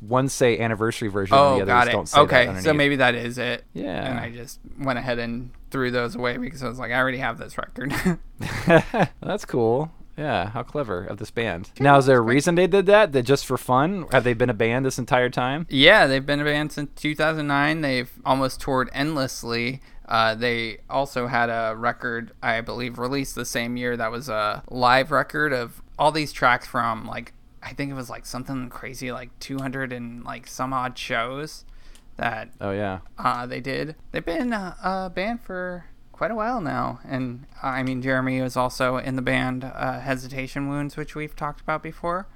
one 0.00 0.28
say 0.28 0.58
anniversary 0.58 1.08
version, 1.08 1.36
and 1.36 1.44
Oh, 1.44 1.56
the 1.56 1.62
others 1.62 1.66
got 1.66 1.88
it. 1.88 1.92
don't 1.92 2.08
say 2.08 2.20
Okay, 2.20 2.60
so 2.60 2.72
maybe 2.72 2.96
that 2.96 3.14
is 3.14 3.38
it. 3.38 3.64
Yeah. 3.74 4.08
And 4.10 4.18
I 4.18 4.30
just 4.30 4.58
went 4.78 4.98
ahead 4.98 5.18
and 5.18 5.50
threw 5.70 5.90
those 5.90 6.14
away 6.14 6.36
because 6.36 6.62
I 6.62 6.68
was 6.68 6.78
like, 6.78 6.90
I 6.90 6.96
already 6.98 7.18
have 7.18 7.38
this 7.38 7.56
record. 7.58 7.92
That's 9.20 9.44
cool. 9.44 9.92
Yeah, 10.18 10.50
how 10.50 10.64
clever 10.64 11.04
of 11.04 11.18
this 11.18 11.30
band. 11.30 11.70
Now, 11.78 11.96
is 11.98 12.06
there 12.06 12.18
a 12.18 12.20
reason 12.20 12.56
they 12.56 12.66
did 12.66 12.86
that? 12.86 13.12
That 13.12 13.22
just 13.22 13.46
for 13.46 13.56
fun? 13.56 14.06
Have 14.10 14.24
they 14.24 14.34
been 14.34 14.50
a 14.50 14.54
band 14.54 14.84
this 14.84 14.98
entire 14.98 15.30
time? 15.30 15.66
Yeah, 15.70 16.06
they've 16.08 16.26
been 16.26 16.40
a 16.40 16.44
band 16.44 16.72
since 16.72 16.90
2009. 17.00 17.80
They've 17.82 18.10
almost 18.24 18.60
toured 18.60 18.90
endlessly. 18.92 19.80
Uh, 20.08 20.34
they 20.34 20.78
also 20.90 21.26
had 21.28 21.50
a 21.50 21.74
record, 21.76 22.32
I 22.42 22.60
believe, 22.62 22.98
released 22.98 23.34
the 23.36 23.44
same 23.44 23.76
year 23.76 23.96
that 23.96 24.10
was 24.10 24.28
a 24.28 24.64
live 24.70 25.10
record 25.12 25.52
of 25.52 25.82
all 25.98 26.10
these 26.12 26.32
tracks 26.32 26.66
from 26.66 27.06
like 27.06 27.32
I 27.62 27.72
think 27.74 27.90
it 27.90 27.94
was 27.94 28.08
like 28.08 28.24
something 28.24 28.70
crazy 28.70 29.10
like 29.12 29.36
200 29.40 29.92
and 29.92 30.24
like 30.24 30.46
some 30.46 30.72
odd 30.72 30.96
shows 30.96 31.64
that 32.16 32.50
Oh 32.60 32.70
yeah. 32.70 33.00
uh, 33.18 33.46
they 33.46 33.60
did. 33.60 33.96
They've 34.12 34.24
been 34.24 34.52
uh, 34.52 34.74
a 34.82 35.10
band 35.10 35.42
for 35.42 35.84
quite 36.18 36.32
a 36.32 36.34
while 36.34 36.60
now, 36.60 36.98
and 37.08 37.46
uh, 37.62 37.68
I 37.68 37.84
mean 37.84 38.02
Jeremy 38.02 38.42
was 38.42 38.56
also 38.56 38.96
in 38.96 39.14
the 39.14 39.22
band 39.22 39.62
uh, 39.62 40.00
Hesitation 40.00 40.68
Wounds, 40.68 40.96
which 40.96 41.14
we've 41.14 41.36
talked 41.36 41.60
about 41.60 41.80
before. 41.80 42.26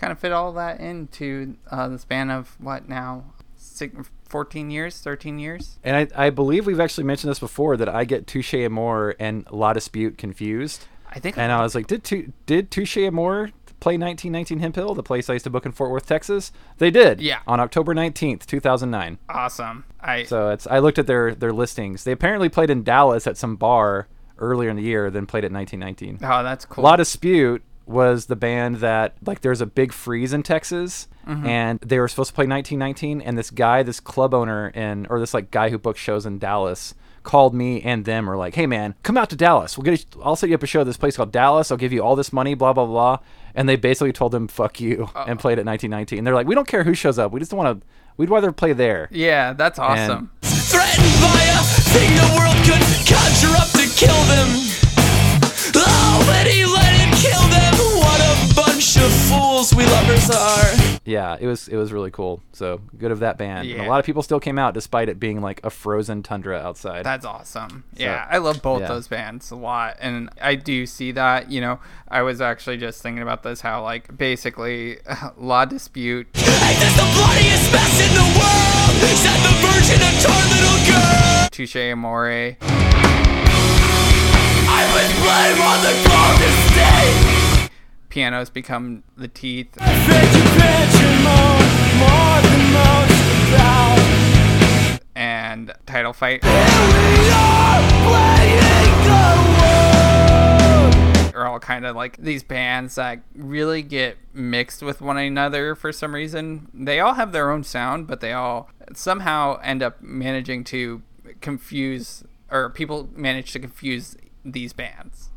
Kind 0.00 0.12
of 0.12 0.18
fit 0.18 0.32
all 0.32 0.52
that 0.54 0.80
into 0.80 1.56
uh, 1.70 1.86
the 1.86 1.98
span 2.00 2.28
of 2.28 2.56
what 2.60 2.88
now, 2.88 3.32
six, 3.56 4.10
14 4.28 4.70
years, 4.70 4.98
13 4.98 5.38
years. 5.38 5.78
And 5.84 5.96
I, 5.96 6.26
I 6.26 6.30
believe 6.30 6.66
we've 6.66 6.80
actually 6.80 7.04
mentioned 7.04 7.30
this 7.30 7.38
before 7.38 7.76
that 7.76 7.88
I 7.88 8.04
get 8.04 8.26
Touche 8.26 8.54
Amore 8.54 9.14
and 9.20 9.46
La 9.52 9.72
Dispute 9.72 10.18
confused. 10.18 10.86
I 11.08 11.20
think 11.20 11.38
And 11.38 11.52
I 11.52 11.62
was 11.62 11.76
like, 11.76 11.86
did 11.86 12.02
did 12.46 12.72
Touche 12.72 12.96
Amore 12.96 13.50
play 13.84 13.98
1919 13.98 14.60
Hemphill, 14.60 14.94
the 14.94 15.02
place 15.02 15.28
I 15.28 15.34
used 15.34 15.44
to 15.44 15.50
book 15.50 15.66
in 15.66 15.72
Fort 15.72 15.90
Worth, 15.90 16.06
Texas? 16.06 16.52
They 16.78 16.90
did. 16.90 17.20
Yeah. 17.20 17.40
On 17.46 17.60
October 17.60 17.94
19th, 17.94 18.46
2009. 18.46 19.18
Awesome. 19.28 19.84
I 20.00 20.22
So 20.22 20.48
it's 20.48 20.66
I 20.66 20.78
looked 20.78 20.98
at 20.98 21.06
their 21.06 21.34
their 21.34 21.52
listings. 21.52 22.02
They 22.04 22.12
apparently 22.12 22.48
played 22.48 22.70
in 22.70 22.82
Dallas 22.82 23.26
at 23.26 23.36
some 23.36 23.56
bar 23.56 24.08
earlier 24.38 24.70
in 24.70 24.76
the 24.76 24.82
year, 24.82 25.10
then 25.10 25.26
played 25.26 25.44
at 25.44 25.52
1919. 25.52 26.26
oh, 26.26 26.42
that's 26.42 26.64
cool. 26.64 26.82
La 26.82 26.96
Dispute 26.96 27.62
was 27.84 28.24
the 28.24 28.36
band 28.36 28.76
that 28.76 29.16
like 29.26 29.42
there's 29.42 29.60
a 29.60 29.66
big 29.66 29.92
freeze 29.92 30.32
in 30.32 30.42
Texas 30.42 31.06
Mm-hmm. 31.26 31.46
and 31.46 31.80
they 31.80 31.98
were 31.98 32.08
supposed 32.08 32.28
to 32.30 32.34
play 32.34 32.46
1919 32.46 33.20
and 33.22 33.38
this 33.38 33.50
guy 33.50 33.82
this 33.82 33.98
club 34.00 34.34
owner 34.34 34.68
in 34.68 35.06
or 35.08 35.18
this 35.20 35.32
like 35.32 35.50
guy 35.50 35.70
who 35.70 35.78
books 35.78 36.00
shows 36.00 36.26
in 36.26 36.38
Dallas 36.38 36.94
called 37.22 37.54
me 37.54 37.80
and 37.80 38.04
them 38.04 38.28
are 38.28 38.36
like 38.36 38.54
hey 38.54 38.66
man 38.66 38.94
come 39.02 39.16
out 39.16 39.30
to 39.30 39.36
Dallas 39.36 39.78
we'll 39.78 39.84
get 39.84 39.98
you, 40.14 40.22
I'll 40.22 40.36
set 40.36 40.50
you 40.50 40.54
up 40.54 40.62
a 40.62 40.66
show 40.66 40.80
at 40.82 40.86
this 40.86 40.98
place 40.98 41.16
called 41.16 41.32
Dallas 41.32 41.70
I'll 41.70 41.78
give 41.78 41.92
you 41.92 42.02
all 42.02 42.14
this 42.16 42.32
money 42.32 42.54
blah 42.54 42.72
blah 42.74 42.84
blah 42.84 43.18
and 43.54 43.66
they 43.68 43.76
basically 43.76 44.12
told 44.12 44.32
them, 44.32 44.48
fuck 44.48 44.80
you 44.80 45.08
and 45.26 45.38
played 45.38 45.58
at 45.58 45.64
1919 45.64 46.18
and 46.18 46.26
they're 46.26 46.34
like 46.34 46.46
we 46.46 46.54
don't 46.54 46.68
care 46.68 46.84
who 46.84 46.92
shows 46.94 47.18
up 47.18 47.32
we 47.32 47.40
just 47.40 47.52
want 47.54 47.80
to 47.80 47.86
we'd 48.18 48.28
rather 48.30 48.52
play 48.52 48.72
there 48.74 49.08
yeah, 49.10 49.54
that's 49.54 49.78
awesome. 49.78 50.30
Threatened 50.42 51.16
by 51.20 51.40
a 51.56 51.62
thing 51.92 52.10
the 52.16 52.28
world 52.36 52.56
could 52.68 52.84
conjure 53.08 53.54
up 53.56 53.70
to 53.72 53.86
kill 53.96 54.20
them. 54.28 54.48
Oh, 55.76 56.24
but 56.26 56.46
he 56.50 56.64
let 56.64 56.92
it 56.94 57.12
kill 57.20 57.44
them. 57.50 57.74
What 58.00 58.20
a 58.20 58.54
bunch 58.54 58.96
of 58.96 59.10
fools 59.28 59.74
we 59.74 59.84
lovers 59.84 60.30
are. 60.30 60.83
Yeah 61.04 61.36
it 61.40 61.46
was 61.46 61.68
it 61.68 61.76
was 61.76 61.92
really 61.92 62.10
cool 62.10 62.42
so 62.52 62.80
good 62.98 63.10
of 63.10 63.20
that 63.20 63.36
band 63.36 63.68
and 63.68 63.82
a 63.82 63.88
lot 63.88 64.00
of 64.00 64.06
people 64.06 64.22
still 64.22 64.40
came 64.40 64.58
out 64.58 64.74
despite 64.74 65.08
it 65.08 65.20
being 65.20 65.40
like 65.40 65.60
a 65.64 65.70
frozen 65.70 66.22
tundra 66.22 66.58
outside 66.58 67.04
That's 67.04 67.24
awesome. 67.24 67.84
Yeah, 67.94 68.26
I 68.30 68.38
love 68.38 68.62
both 68.62 68.80
yeah. 68.80 68.88
those 68.88 69.06
bands 69.08 69.50
a 69.50 69.56
lot, 69.56 69.96
and 70.00 70.30
I 70.40 70.54
do 70.54 70.86
see 70.86 71.12
that. 71.12 71.50
You 71.50 71.60
know, 71.60 71.80
I 72.08 72.22
was 72.22 72.40
actually 72.40 72.78
just 72.78 73.02
thinking 73.02 73.22
about 73.22 73.42
this 73.42 73.60
how 73.60 73.82
like 73.82 74.16
basically 74.16 74.98
La 75.36 75.64
Dispute. 75.64 76.26
Ain't 76.34 76.78
this 76.78 76.96
the 76.96 77.02
bloodiest 77.14 77.72
mess 77.72 78.00
in 78.00 78.14
the 78.14 78.24
world? 78.38 78.94
Said 79.14 79.38
the 79.44 79.52
virgin 79.62 80.00
a 80.00 80.10
torn 80.22 80.48
little 80.50 80.80
girl. 80.90 81.48
Touche 81.50 81.76
Amore, 81.76 82.56
I 84.66 84.82
would 84.92 85.12
blame 85.22 85.60
on 85.62 85.78
the 85.84 85.94
golden 86.08 86.54
state. 86.72 87.43
Pianos 88.14 88.48
become 88.48 89.02
the 89.16 89.26
teeth, 89.26 89.76
and 95.16 95.72
title 95.84 96.12
fight 96.12 96.44
are 101.34 101.44
all 101.44 101.58
kind 101.58 101.84
of 101.84 101.96
like 101.96 102.16
these 102.18 102.44
bands 102.44 102.94
that 102.94 103.18
really 103.34 103.82
get 103.82 104.16
mixed 104.32 104.80
with 104.80 105.00
one 105.00 105.18
another 105.18 105.74
for 105.74 105.90
some 105.90 106.14
reason. 106.14 106.68
They 106.72 107.00
all 107.00 107.14
have 107.14 107.32
their 107.32 107.50
own 107.50 107.64
sound, 107.64 108.06
but 108.06 108.20
they 108.20 108.32
all 108.32 108.70
somehow 108.94 109.58
end 109.64 109.82
up 109.82 110.00
managing 110.00 110.62
to 110.64 111.02
confuse, 111.40 112.22
or 112.48 112.70
people 112.70 113.08
manage 113.16 113.50
to 113.54 113.58
confuse 113.58 114.16
these 114.44 114.72
bands. 114.72 115.30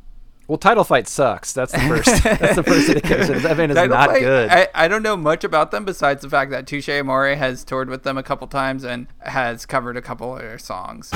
Well, 0.48 0.58
Title 0.58 0.86
Fight 0.86 1.10
sucks. 1.10 1.52
That's 1.52 1.74
the 1.74 1.80
first. 1.80 2.24
that's 2.24 2.56
the 2.56 2.64
first 2.64 2.88
indication. 2.88 3.42
That 3.42 3.58
band 3.58 3.72
is 3.72 3.76
Title 3.76 3.98
not 3.98 4.10
Fight, 4.10 4.22
good. 4.22 4.50
I, 4.50 4.70
I 4.74 4.88
don't 4.88 5.04
know 5.04 5.18
much 5.18 5.44
about 5.44 5.72
them 5.72 5.84
besides 5.84 6.22
the 6.22 6.30
fact 6.30 6.52
that 6.52 6.66
Touche 6.66 6.88
Amore 6.88 7.36
has 7.36 7.66
toured 7.66 7.90
with 7.90 8.04
them 8.04 8.18
a 8.18 8.24
couple 8.24 8.48
times 8.48 8.86
and 8.86 9.08
has 9.20 9.66
covered 9.66 9.98
a 9.98 10.02
couple 10.02 10.34
of 10.36 10.42
their 10.42 10.58
songs. 10.58 11.12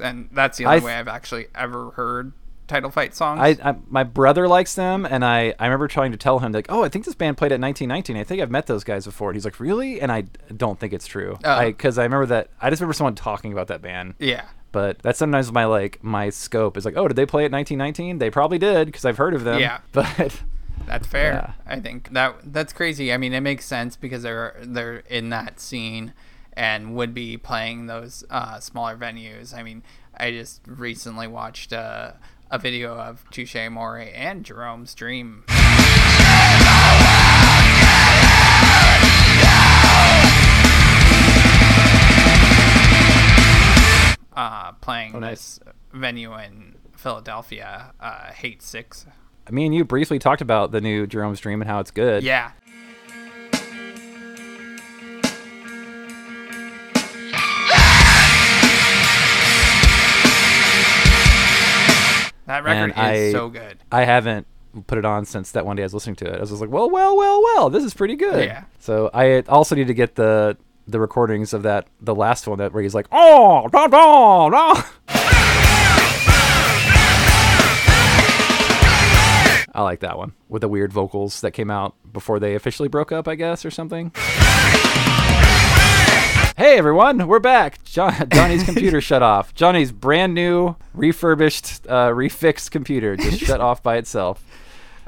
And 0.00 0.28
that's 0.32 0.58
the 0.58 0.66
only 0.66 0.80
I 0.80 0.84
way 0.84 0.94
I've 0.94 1.08
actually 1.08 1.46
ever 1.54 1.90
heard 1.92 2.32
Title 2.66 2.90
Fight 2.90 3.14
songs. 3.14 3.40
I, 3.40 3.70
I 3.70 3.76
my 3.88 4.02
brother 4.02 4.48
likes 4.48 4.74
them, 4.74 5.06
and 5.06 5.24
I 5.24 5.54
I 5.58 5.66
remember 5.66 5.88
trying 5.88 6.10
to 6.12 6.18
tell 6.18 6.40
him 6.40 6.52
like, 6.52 6.66
oh, 6.68 6.82
I 6.82 6.88
think 6.88 7.04
this 7.04 7.14
band 7.14 7.38
played 7.38 7.52
at 7.52 7.60
1919. 7.60 8.16
I 8.16 8.24
think 8.24 8.42
I've 8.42 8.50
met 8.50 8.66
those 8.66 8.84
guys 8.84 9.04
before. 9.06 9.30
And 9.30 9.36
he's 9.36 9.44
like, 9.44 9.60
really? 9.60 10.00
And 10.00 10.10
I 10.10 10.24
don't 10.54 10.78
think 10.78 10.92
it's 10.92 11.06
true. 11.06 11.38
Oh. 11.44 11.50
I 11.50 11.66
because 11.66 11.96
I 11.98 12.02
remember 12.02 12.26
that. 12.26 12.50
I 12.60 12.70
just 12.70 12.80
remember 12.80 12.94
someone 12.94 13.14
talking 13.14 13.52
about 13.52 13.68
that 13.68 13.82
band. 13.82 14.14
yeah. 14.18 14.46
But 14.76 14.98
that's 14.98 15.18
sometimes 15.18 15.50
my 15.50 15.64
like 15.64 16.04
my 16.04 16.28
scope 16.28 16.76
is 16.76 16.84
like, 16.84 16.98
oh, 16.98 17.08
did 17.08 17.16
they 17.16 17.24
play 17.24 17.46
at 17.46 17.50
1919? 17.50 18.18
They 18.18 18.28
probably 18.28 18.58
did 18.58 18.88
because 18.88 19.06
I've 19.06 19.16
heard 19.16 19.32
of 19.32 19.42
them. 19.42 19.58
Yeah. 19.58 19.78
But 19.92 20.42
That's 20.86 21.06
fair. 21.06 21.32
Yeah. 21.32 21.52
I 21.66 21.80
think 21.80 22.12
that 22.12 22.52
that's 22.52 22.74
crazy. 22.74 23.10
I 23.10 23.16
mean, 23.16 23.32
it 23.32 23.40
makes 23.40 23.64
sense 23.64 23.96
because 23.96 24.22
they're 24.22 24.54
they're 24.60 24.98
in 25.08 25.30
that 25.30 25.60
scene 25.60 26.12
and 26.52 26.94
would 26.94 27.14
be 27.14 27.38
playing 27.38 27.86
those 27.86 28.22
uh, 28.28 28.60
smaller 28.60 28.98
venues. 28.98 29.54
I 29.54 29.62
mean, 29.62 29.82
I 30.14 30.30
just 30.30 30.60
recently 30.66 31.26
watched 31.26 31.72
uh, 31.72 32.12
a 32.50 32.58
video 32.58 32.98
of 32.98 33.24
Touche 33.30 33.56
Amore 33.56 33.96
and 34.14 34.44
Jerome's 34.44 34.94
Dream. 34.94 35.44
Uh, 44.46 44.70
playing 44.80 45.12
Oh, 45.12 45.18
nice. 45.18 45.58
this 45.58 45.72
venue 45.92 46.32
in 46.38 46.76
Philadelphia, 46.96 47.92
uh, 47.98 48.30
Hate 48.32 48.62
Six. 48.62 49.04
me 49.50 49.66
and 49.66 49.74
you 49.74 49.84
briefly 49.84 50.20
talked 50.20 50.40
about 50.40 50.70
the 50.70 50.80
new 50.80 51.04
Jerome's 51.04 51.40
Dream 51.40 51.60
and 51.60 51.68
how 51.68 51.80
it's 51.80 51.90
good. 51.90 52.22
Yeah, 52.22 52.52
That 62.46 62.62
record 62.62 62.92
And 62.96 63.14
is 63.16 63.34
I- 63.34 63.36
so 63.36 63.48
good. 63.48 63.78
I 63.90 64.04
haven't 64.04 64.46
put 64.86 64.98
it 64.98 65.04
on 65.04 65.24
since 65.24 65.50
that 65.52 65.66
one 65.66 65.74
day 65.76 65.82
I 65.82 65.86
was 65.86 65.94
listening 65.94 66.14
to 66.16 66.26
it. 66.32 66.36
I 66.36 66.40
was 66.40 66.50
just 66.50 66.60
like, 66.60 66.70
well, 66.70 66.88
well, 66.88 67.16
well, 67.16 67.42
well, 67.42 67.70
this 67.70 67.82
is 67.82 67.92
pretty 67.92 68.14
good. 68.14 68.44
Yeah. 68.44 68.64
So 68.78 69.10
I 69.12 69.40
also 69.48 69.74
need 69.74 69.88
to 69.88 69.94
get 69.94 70.14
the 70.14 70.56
the 70.86 71.00
recordings 71.00 71.52
of 71.52 71.62
that 71.64 71.88
the 72.00 72.14
last 72.14 72.46
one 72.46 72.58
that 72.58 72.72
where 72.72 72.82
he's 72.82 72.94
like, 72.94 73.06
oh, 73.10 73.68
da, 73.68 73.86
da, 73.88 74.48
da. 74.48 74.82
I 79.74 79.82
like 79.82 80.00
that 80.00 80.16
one 80.16 80.32
with 80.48 80.62
the 80.62 80.68
weird 80.68 80.92
vocals 80.92 81.42
that 81.42 81.50
came 81.50 81.70
out 81.70 81.94
before 82.10 82.38
they 82.40 82.54
officially 82.54 82.88
broke 82.88 83.12
up, 83.12 83.28
I 83.28 83.34
guess, 83.34 83.64
or 83.64 83.70
something. 83.70 84.10
Hey 86.56 86.78
everyone, 86.78 87.28
we're 87.28 87.40
back. 87.40 87.84
John, 87.84 88.14
Johnny's 88.32 88.64
computer 88.64 89.02
shut 89.02 89.22
off. 89.22 89.54
Johnny's 89.54 89.92
brand 89.92 90.32
new, 90.32 90.76
refurbished, 90.94 91.86
uh, 91.86 92.08
refixed 92.08 92.70
computer 92.70 93.16
just 93.16 93.40
shut 93.44 93.60
off 93.60 93.82
by 93.82 93.96
itself. 93.98 94.42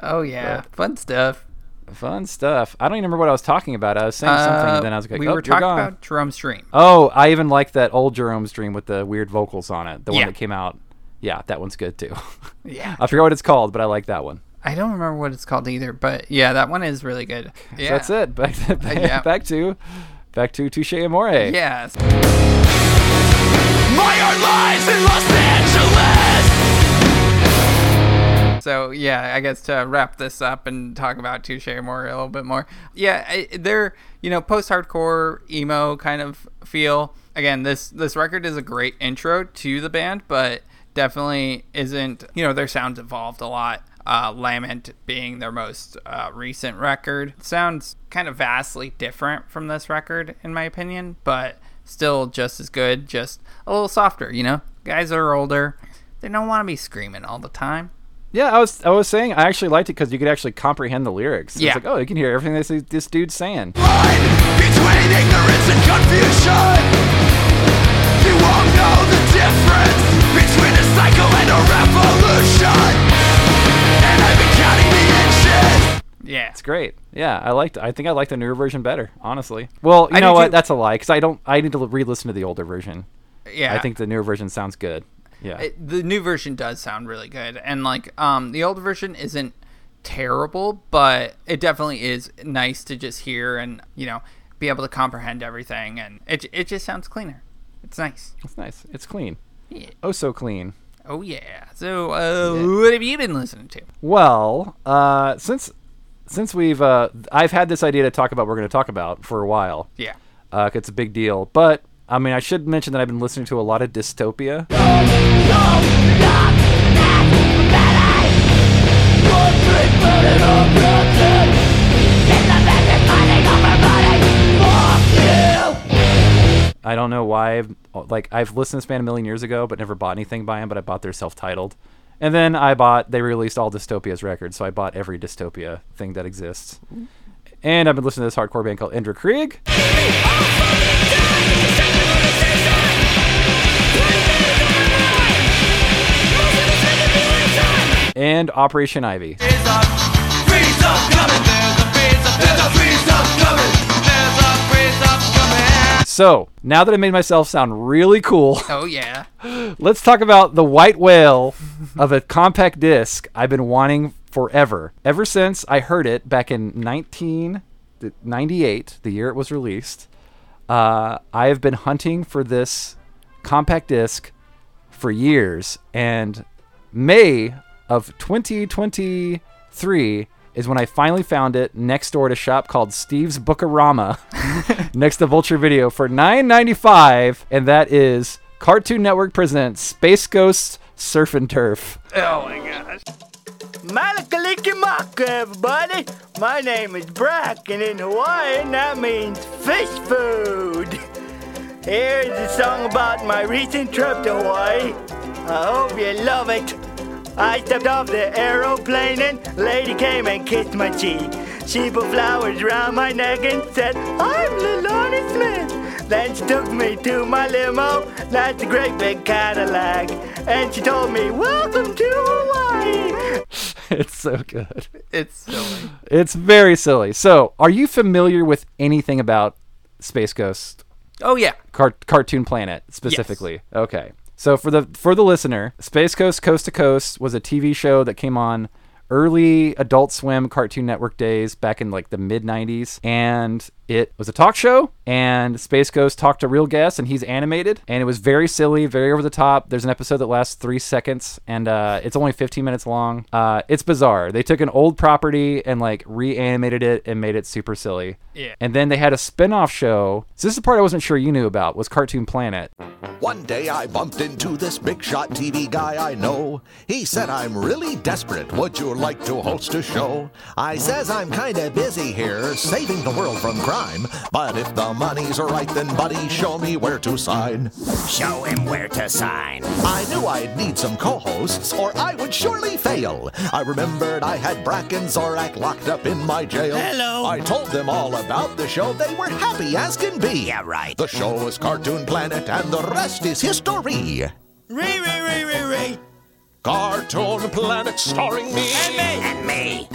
Oh 0.03 0.21
yeah, 0.21 0.61
fun 0.73 0.99
stuff. 0.99 1.47
Fun 1.93 2.27
stuff. 2.27 2.77
I 2.79 2.89
don't 2.89 2.99
even 2.99 3.05
remember 3.11 3.19
what 3.21 3.29
I 3.29 3.33
was 3.33 3.43
talking 3.43 3.75
about. 3.75 3.97
I 3.99 4.05
was 4.07 4.17
saying 4.17 4.37
something, 4.37 4.71
Uh, 4.71 4.75
and 4.77 4.85
then 4.85 4.93
I 4.93 4.97
was 4.97 5.11
like, 5.11 5.21
we 5.21 5.27
"Oh, 5.27 5.31
were 5.31 5.37
you're 5.37 5.43
talking 5.43 5.61
gone." 5.61 5.79
about 5.79 6.01
Jerome's 6.01 6.37
Dream. 6.37 6.67
Oh, 6.73 7.09
I 7.15 7.31
even 7.31 7.49
like 7.49 7.73
that 7.73 7.93
old 7.95 8.15
Jerome's 8.15 8.53
Dream 8.53 8.73
with 8.73 8.87
the 8.87 9.05
weird 9.07 9.31
vocals 9.31 9.71
on 9.71 9.87
it. 9.87 10.05
The 10.05 10.13
one 10.13 10.27
that 10.27 10.35
came 10.35 10.53
out. 10.53 10.79
Yeah, 11.21 11.43
that 11.47 11.61
one's 11.61 11.77
good 11.77 11.97
too. 11.99 12.15
Yeah, 12.65 12.97
I 13.01 13.07
forget 13.07 13.23
what 13.23 13.33
it's 13.33 13.41
called, 13.43 13.73
but 13.73 13.81
I 13.81 13.87
like 13.87 14.07
that 14.07 14.25
one. 14.25 14.41
I 14.63 14.75
don't 14.75 14.93
remember 14.93 15.17
what 15.17 15.33
it's 15.33 15.47
called 15.47 15.67
either, 15.69 15.93
but 15.95 16.31
yeah, 16.31 16.53
that 16.53 16.69
one 16.69 16.83
is 16.83 17.03
really 17.03 17.25
good. 17.25 17.51
So 17.77 17.83
Yeah, 17.83 17.91
that's 17.91 18.11
it. 18.11 18.35
Back 18.35 18.55
to, 18.67 18.77
back, 18.77 18.97
yeah. 18.99 19.23
back 19.23 19.45
to 19.45 19.75
back 20.33 20.53
to 20.53 20.69
Touche 20.69 20.93
Amore. 20.93 21.31
Yes. 21.31 21.97
My 21.97 22.03
heart 24.21 24.41
lies 24.41 24.87
in 24.87 25.05
Los 25.05 25.31
Angeles. 25.33 26.18
So 28.69 28.91
yeah, 28.91 29.35
I 29.35 29.41
guess 29.41 29.63
to 29.63 29.87
wrap 29.89 30.17
this 30.17 30.43
up 30.43 30.67
and 30.67 30.95
talk 30.95 31.17
about 31.17 31.43
Touche 31.43 31.69
Amore 31.69 32.07
a 32.07 32.11
little 32.11 32.29
bit 32.29 32.45
more. 32.45 32.67
Yeah, 32.93 33.47
they're 33.59 33.95
you 34.21 34.29
know 34.29 34.43
post-hardcore 34.43 35.39
emo 35.51 35.97
kind 35.97 36.21
of 36.21 36.47
feel. 36.67 37.15
Again, 37.35 37.63
this 37.63 37.89
this 37.89 38.15
record 38.15 38.45
is 38.45 38.59
a 38.59 38.63
great 38.63 38.95
intro 39.01 39.45
to 39.45 39.81
the 39.81 39.89
band, 39.89 40.21
but 40.29 40.61
definitely 40.93 41.65
isn't. 41.73 42.25
You 42.35 42.45
know, 42.45 42.53
their 42.53 42.69
sounds 42.69 42.99
evolved 42.99 43.41
a 43.41 43.47
lot. 43.47 43.85
Uh, 44.07 44.35
Lament 44.37 44.93
being 45.07 45.39
their 45.39 45.51
most 45.51 45.97
uh, 46.05 46.31
recent 46.35 46.77
record 46.77 47.33
sounds 47.43 47.97
kind 48.11 48.29
of 48.29 48.37
vastly 48.37 48.93
different 48.99 49.51
from 49.51 49.69
this 49.69 49.89
record, 49.89 50.35
in 50.45 50.53
my 50.53 50.65
opinion, 50.65 51.17
but 51.25 51.57
still 51.87 52.27
just 52.27 52.61
as 52.61 52.69
good, 52.69 53.09
just 53.09 53.41
a 53.67 53.73
little 53.73 53.89
softer. 53.89 54.31
You 54.31 54.43
know, 54.43 54.61
guys 54.85 55.11
are 55.11 55.33
older, 55.33 55.79
they 56.21 56.29
don't 56.29 56.49
want 56.49 56.61
to 56.61 56.67
be 56.67 56.77
screaming 56.77 57.25
all 57.25 57.39
the 57.39 57.49
time. 57.49 57.93
Yeah, 58.39 58.55
I 58.55 58.61
was 58.61 58.81
I 58.85 58.91
was 58.91 59.09
saying 59.09 59.33
I 59.33 59.49
actually 59.49 59.67
liked 59.67 59.91
it 59.91 59.95
because 59.95 60.13
you 60.13 60.19
could 60.21 60.29
actually 60.29 60.53
comprehend 60.53 61.05
the 61.05 61.11
lyrics. 61.11 61.57
Yeah. 61.57 61.75
It's 61.75 61.85
like, 61.85 61.93
oh, 61.93 61.97
you 61.97 62.07
can 62.07 62.17
hear 62.17 62.31
everything 62.31 62.55
this 62.55 62.69
this 62.89 63.09
dude's 63.09 63.35
saying. 63.35 63.75
Line 63.75 64.25
between 64.63 65.11
ignorance 65.11 65.67
and 65.67 65.81
confusion. 65.83 66.79
You 68.23 68.39
won't 68.39 68.71
know 68.79 68.99
the 69.11 69.21
difference 69.35 70.03
between 70.39 70.71
a 70.71 70.85
cycle 70.95 71.27
and 71.35 71.51
a 71.51 71.61
revolution. 71.67 72.79
And 74.07 74.23
I've 74.23 74.39
been 74.39 74.55
counting 74.55 74.91
the 74.95 75.05
inches. 75.19 76.03
Yeah. 76.23 76.51
It's 76.51 76.63
great. 76.63 76.95
Yeah, 77.13 77.41
I 77.43 77.51
liked. 77.51 77.77
I 77.77 77.91
think 77.91 78.07
I 78.07 78.13
like 78.13 78.29
the 78.29 78.37
newer 78.37 78.55
version 78.55 78.83
better, 78.83 79.11
honestly. 79.21 79.69
Well, 79.83 80.07
you 80.13 80.17
I 80.17 80.21
know 80.21 80.35
what? 80.35 80.45
too. 80.45 80.51
That's 80.53 80.69
a 80.69 80.75
lie 80.75 80.95
because 80.95 81.11
I 81.11 81.19
don't. 81.19 81.41
I 81.45 81.61
need 81.61 81.73
to 81.73 81.79
re-listen 81.85 82.29
to 82.29 82.33
the 82.33 82.45
older 82.45 82.65
version. 82.65 83.05
Yeah. 83.53 83.75
I 83.75 83.81
think 83.81 83.97
the 83.97 84.07
newer 84.07 84.23
version 84.23 84.49
sounds 84.49 84.77
good. 84.77 85.03
Yeah. 85.43 85.59
It- 85.59 85.89
the 85.89 86.03
new 86.03 86.21
version 86.21 86.55
does 86.55 86.81
sound 86.81 87.09
really 87.09 87.29
good, 87.29 87.57
and 87.59 87.85
like 87.85 88.19
um, 88.21 88.53
the 88.53 88.65
old 88.65 88.79
version 88.81 89.15
isn't 89.15 89.55
terrible, 90.03 90.83
but 90.91 91.35
it 91.47 91.61
definitely 91.61 92.03
is 92.03 92.33
nice 92.45 92.85
to 92.85 92.97
just 92.97 93.21
hear 93.21 93.57
and 93.59 93.81
you 93.95 94.07
know 94.07 94.23
be 94.59 94.69
able 94.69 94.83
to 94.83 94.89
comprehend 94.89 95.43
everything, 95.43 96.01
and 96.01 96.21
it 96.27 96.47
it 96.53 96.67
just 96.69 96.85
sounds 96.85 97.09
cleaner. 97.09 97.43
It's 97.85 97.99
nice. 97.99 98.35
It's 98.45 98.57
nice. 98.57 98.85
It's 98.93 99.07
clean. 99.07 99.37
Yeah. 99.69 99.91
Oh, 100.03 100.13
so 100.13 100.33
clean. 100.33 100.73
Oh 101.07 101.23
yeah. 101.23 101.67
So 101.75 102.11
uh, 102.13 102.81
what 102.83 102.93
have 102.93 103.03
you 103.03 103.17
been 103.17 103.35
listening 103.35 103.69
to? 103.69 103.83
Well, 104.03 104.77
uh, 104.85 105.37
since 105.39 105.71
since 106.27 106.55
we've 106.55 106.83
uh, 106.83 107.11
I've 107.33 107.53
had 107.53 107.69
this 107.69 107.83
idea 107.83 108.03
to 108.03 108.11
talk 108.11 108.33
about 108.33 108.47
we're 108.47 108.57
going 108.57 108.69
to 108.69 108.73
talk 108.73 108.89
about 108.89 109.25
for 109.25 109.43
a 109.43 109.47
while. 109.47 109.89
Yeah. 109.97 110.15
Uh, 110.51 110.71
it's 110.75 110.89
a 110.89 110.93
big 110.93 111.13
deal, 111.13 111.47
but 111.53 111.83
I 112.11 112.19
mean, 112.19 112.33
I 112.33 112.39
should 112.39 112.67
mention 112.67 112.95
that 112.95 113.03
I've 113.03 113.09
been 113.09 113.19
listening 113.19 113.45
to 113.47 113.61
a 113.61 113.63
lot 113.63 113.83
of 113.83 113.93
dystopia. 113.93 114.67
I 126.83 126.95
don't 126.95 127.11
know 127.11 127.27
why. 127.27 127.59
I've, 127.59 127.77
like 127.93 128.29
I've 128.33 128.57
listened 128.57 128.81
to 128.81 128.85
this 128.85 128.87
band 128.87 129.03
a 129.03 129.05
million 129.05 129.27
years 129.27 129.43
ago, 129.43 129.67
but 129.67 129.79
never 129.79 129.95
bought 129.95 130.13
anything 130.13 130.47
by 130.47 130.61
them. 130.61 130.71
But 130.71 130.79
I 130.79 130.81
bought 130.81 131.03
their 131.03 131.13
self-titled, 131.13 131.77
and 132.23 132.33
then 132.35 132.57
I 132.57 132.73
bought. 132.73 133.11
They 133.11 133.21
released 133.21 133.59
all 133.59 133.71
Dystopia's 133.71 134.23
records, 134.23 134.57
so 134.57 134.65
I 134.65 134.71
bought 134.71 134.97
every 134.97 135.19
Dystopia 135.19 135.83
thing 135.95 136.15
that 136.15 136.25
exists. 136.25 136.81
And 137.63 137.87
I've 137.87 137.97
been 137.97 138.05
listening 138.05 138.23
to 138.23 138.27
this 138.29 138.37
hardcore 138.37 138.65
band 138.65 138.79
called 138.79 138.95
Indra 138.95 139.13
Krieg. 139.13 139.61
And 148.19 148.51
Operation 148.51 149.05
Ivy. 149.05 149.37
So 156.05 156.49
now 156.65 156.83
that 156.83 156.93
I 156.93 156.97
made 156.97 157.13
myself 157.13 157.47
sound 157.49 157.87
really 157.89 158.21
cool, 158.21 158.59
Oh 158.69 158.87
yeah. 158.87 159.27
let's 159.79 160.03
talk 160.03 160.21
about 160.21 160.57
the 160.57 160.65
white 160.65 160.99
whale 160.99 161.55
of 161.97 162.11
a 162.11 162.21
compact 162.21 162.81
disc 162.81 163.29
I've 163.37 163.51
been 163.51 163.69
wanting 163.69 164.15
forever. 164.29 164.93
Ever 165.05 165.25
since 165.25 165.65
I 165.69 165.79
heard 165.79 166.09
it 166.09 166.29
back 166.29 166.51
in 166.51 166.73
1998, 166.83 168.99
the 169.05 169.11
year 169.13 169.29
it 169.29 169.37
was 169.37 169.53
released, 169.53 170.09
uh, 170.69 171.19
I 171.33 171.47
have 171.47 171.61
been 171.61 171.75
hunting 171.75 172.25
for 172.25 172.43
this 172.43 172.97
compact 173.45 173.87
disc 173.87 174.33
for 174.91 175.13
years. 175.13 175.79
And 175.95 176.45
May 176.93 177.55
of 177.89 178.17
2023 178.19 180.27
is 180.55 180.67
when 180.67 180.79
I 180.79 180.87
finally 180.87 181.23
found 181.23 181.55
it 181.55 181.75
next 181.75 182.11
door 182.11 182.29
to 182.29 182.33
a 182.33 182.37
shop 182.37 182.69
called 182.69 182.93
Steve's 182.93 183.39
Bookorama 183.39 184.19
next 184.95 185.19
to 185.19 185.27
Vulture 185.27 185.59
Video 185.59 185.89
for 185.89 186.09
$9.95. 186.09 187.45
And 187.51 187.69
that 187.69 187.93
is 187.93 188.39
Cartoon 188.59 189.03
Network 189.03 189.33
presents 189.33 189.81
Space 189.81 190.27
Ghost 190.27 190.81
Surf 190.97 191.35
and 191.35 191.49
Turf. 191.49 191.99
Oh 192.17 192.47
my 192.47 192.59
gosh. 192.59 193.01
Malakalikimaka, 193.85 195.29
everybody. 195.29 196.05
My 196.41 196.61
name 196.61 196.97
is 196.97 197.07
Brak, 197.07 197.69
and 197.71 197.83
in 197.83 197.99
Hawaiian 197.99 198.73
that 198.73 198.99
means 198.99 199.43
fish 199.45 199.89
food. 200.09 200.89
Here's 201.85 202.27
a 202.27 202.49
song 202.49 202.91
about 202.91 203.25
my 203.25 203.43
recent 203.43 203.93
trip 203.93 204.25
to 204.25 204.35
Hawaii. 204.35 204.93
I 205.47 205.73
hope 205.73 205.99
you 205.99 206.13
love 206.25 206.51
it. 206.51 206.75
I 207.39 207.63
stepped 207.65 207.87
off 207.87 208.09
the 208.09 208.37
aeroplane 208.37 209.21
and 209.23 209.57
lady 209.57 209.95
came 209.95 210.27
and 210.27 210.45
kissed 210.45 210.75
my 210.75 210.91
cheek. 210.91 211.31
She 211.67 211.91
put 211.91 212.07
flowers 212.11 212.61
around 212.61 212.97
my 212.97 213.13
neck 213.13 213.45
and 213.45 213.63
said, 213.73 213.97
I'm 213.97 214.51
Lilani 214.59 215.31
Smith. 215.33 216.09
Then 216.09 216.35
she 216.35 216.45
took 216.47 216.73
me 216.73 216.97
to 216.97 217.25
my 217.25 217.47
limo, 217.47 218.07
that's 218.31 218.63
a 218.63 218.67
great 218.67 218.99
big 218.99 219.25
Cadillac. 219.25 220.11
And 220.49 220.75
she 220.75 220.81
told 220.81 221.13
me, 221.13 221.31
Welcome 221.31 221.95
to 221.95 222.11
Hawaii. 222.11 223.45
it's 223.91 224.17
so 224.17 224.39
good. 224.39 224.89
It's 225.13 225.37
silly. 225.37 225.91
It's 226.11 226.35
very 226.35 226.75
silly. 226.75 227.13
So, 227.13 227.55
are 227.59 227.71
you 227.71 227.87
familiar 227.87 228.45
with 228.45 228.67
anything 228.79 229.21
about 229.21 229.57
Space 230.01 230.33
Ghost 230.33 230.85
Oh 231.23 231.37
yeah. 231.37 231.53
Car- 231.73 231.97
Cartoon 232.07 232.45
Planet 232.45 232.85
specifically? 232.91 233.61
Okay. 233.75 234.13
So 234.39 234.57
for 234.57 234.71
the 234.71 234.89
for 234.93 235.17
the 235.17 235.25
listener, 235.25 235.75
Space 235.81 236.15
Ghost 236.15 236.43
Coast 236.43 236.65
to 236.67 236.71
Coast 236.71 237.21
was 237.21 237.35
a 237.35 237.41
TV 237.41 237.75
show 237.75 238.05
that 238.05 238.15
came 238.15 238.37
on 238.37 238.69
early 239.11 239.75
Adult 239.77 240.13
Swim 240.13 240.49
Cartoon 240.49 240.87
Network 240.87 241.17
days 241.17 241.55
back 241.55 241.81
in 241.81 241.91
like 241.91 242.11
the 242.11 242.19
mid 242.19 242.45
90s 242.45 243.01
and 243.03 243.69
it 243.89 244.13
was 244.19 244.29
a 244.29 244.33
talk 244.33 244.55
show 244.55 244.91
and 245.07 245.59
Space 245.59 245.91
Ghost 245.91 246.19
talked 246.19 246.41
to 246.41 246.49
real 246.49 246.67
guests 246.67 246.99
and 246.99 247.09
he's 247.09 247.23
animated 247.23 247.81
and 247.89 248.03
it 248.03 248.05
was 248.05 248.19
very 248.19 248.47
silly, 248.47 248.85
very 248.85 249.11
over 249.11 249.23
the 249.23 249.31
top. 249.31 249.71
There's 249.71 249.85
an 249.85 249.91
episode 249.91 250.19
that 250.19 250.27
lasts 250.27 250.55
3 250.57 250.79
seconds 250.79 251.41
and 251.47 251.67
uh, 251.69 252.01
it's 252.05 252.17
only 252.17 252.33
15 252.33 252.63
minutes 252.65 252.87
long. 252.87 253.25
Uh, 253.33 253.63
it's 253.69 253.83
bizarre. 253.83 254.31
They 254.31 254.43
took 254.43 254.61
an 254.61 254.69
old 254.69 254.99
property 254.99 255.65
and 255.65 255.81
like 255.81 256.03
reanimated 256.07 256.83
it 256.83 257.03
and 257.07 257.21
made 257.21 257.35
it 257.35 257.47
super 257.47 257.75
silly. 257.75 258.17
Yeah. 258.35 258.55
And 258.61 258.75
then 258.75 258.91
they 258.91 258.99
had 258.99 259.13
a 259.13 259.19
spin-off 259.19 259.71
show. 259.71 260.27
So 260.35 260.47
this 260.47 260.53
is 260.53 260.57
the 260.57 260.63
part 260.63 260.79
I 260.79 260.83
wasn't 260.83 261.03
sure 261.03 261.17
you 261.17 261.33
knew 261.33 261.47
about 261.47 261.75
was 261.75 261.89
Cartoon 261.89 262.27
Planet. 262.27 262.71
One 263.21 263.43
day 263.45 263.69
I 263.69 263.87
bumped 263.87 264.21
into 264.21 264.57
this 264.57 264.79
big 264.79 265.03
shot 265.03 265.31
TV 265.31 265.69
guy 265.71 266.11
I 266.11 266.15
know. 266.15 266.61
He 266.87 267.05
said, 267.05 267.31
I'm 267.31 267.57
really 267.57 267.97
desperate. 267.97 268.53
Would 268.53 268.79
you 268.79 268.95
like 268.99 269.25
to 269.27 269.37
host 269.37 269.75
a 269.75 269.83
show? 269.83 270.31
I 270.57 270.77
says, 270.77 271.11
I'm 271.11 271.31
kinda 271.31 271.71
busy 271.71 272.13
here, 272.13 272.55
saving 272.55 273.05
the 273.05 273.11
world 273.11 273.39
from 273.39 273.59
crime. 273.61 274.07
But 274.33 274.57
if 274.57 274.75
the 274.75 274.93
money's 274.95 275.39
right, 275.39 275.69
then 275.69 275.95
buddy, 275.97 276.29
show 276.29 276.59
me 276.59 276.77
where 276.77 276.99
to 276.99 277.17
sign. 277.17 277.71
Show 278.09 278.43
him 278.43 278.65
where 278.65 278.89
to 278.89 279.09
sign. 279.09 279.63
I 279.65 280.05
knew 280.09 280.27
I'd 280.27 280.57
need 280.57 280.77
some 280.77 280.97
co-hosts, 280.97 281.73
or 281.73 281.97
I 281.97 282.15
would 282.17 282.35
surely 282.35 282.77
fail. 282.77 283.31
I 283.53 283.61
remembered 283.61 284.23
I 284.23 284.37
had 284.37 284.65
Brak 284.65 284.93
and 284.93 285.07
Zorak 285.07 285.57
locked 285.57 285.89
up 285.89 286.07
in 286.07 286.19
my 286.27 286.45
jail. 286.45 286.77
Hello. 286.77 287.25
I 287.27 287.41
told 287.41 287.69
them 287.69 287.89
all 287.89 288.17
about 288.17 288.57
the 288.57 288.69
show. 288.69 288.93
They 288.93 289.15
were 289.15 289.29
happy 289.29 289.77
as 289.77 289.97
can 289.97 290.19
be. 290.19 290.47
Yeah, 290.49 290.63
right. 290.65 290.97
The 290.97 291.07
show 291.07 291.47
is 291.47 291.59
Cartoon 291.59 292.05
Planet, 292.07 292.49
and 292.49 292.71
the 292.73 292.83
rest 292.83 293.25
is 293.25 293.41
history. 293.41 294.25
Re, 294.69 295.01
re, 295.01 295.21
re, 295.21 295.45
re, 295.45 295.63
re. 295.63 295.99
Cartoon 296.69 297.49
Planet 297.49 297.99
starring 297.99 298.55
me. 298.55 298.71
And 298.75 299.47
me. 299.47 299.89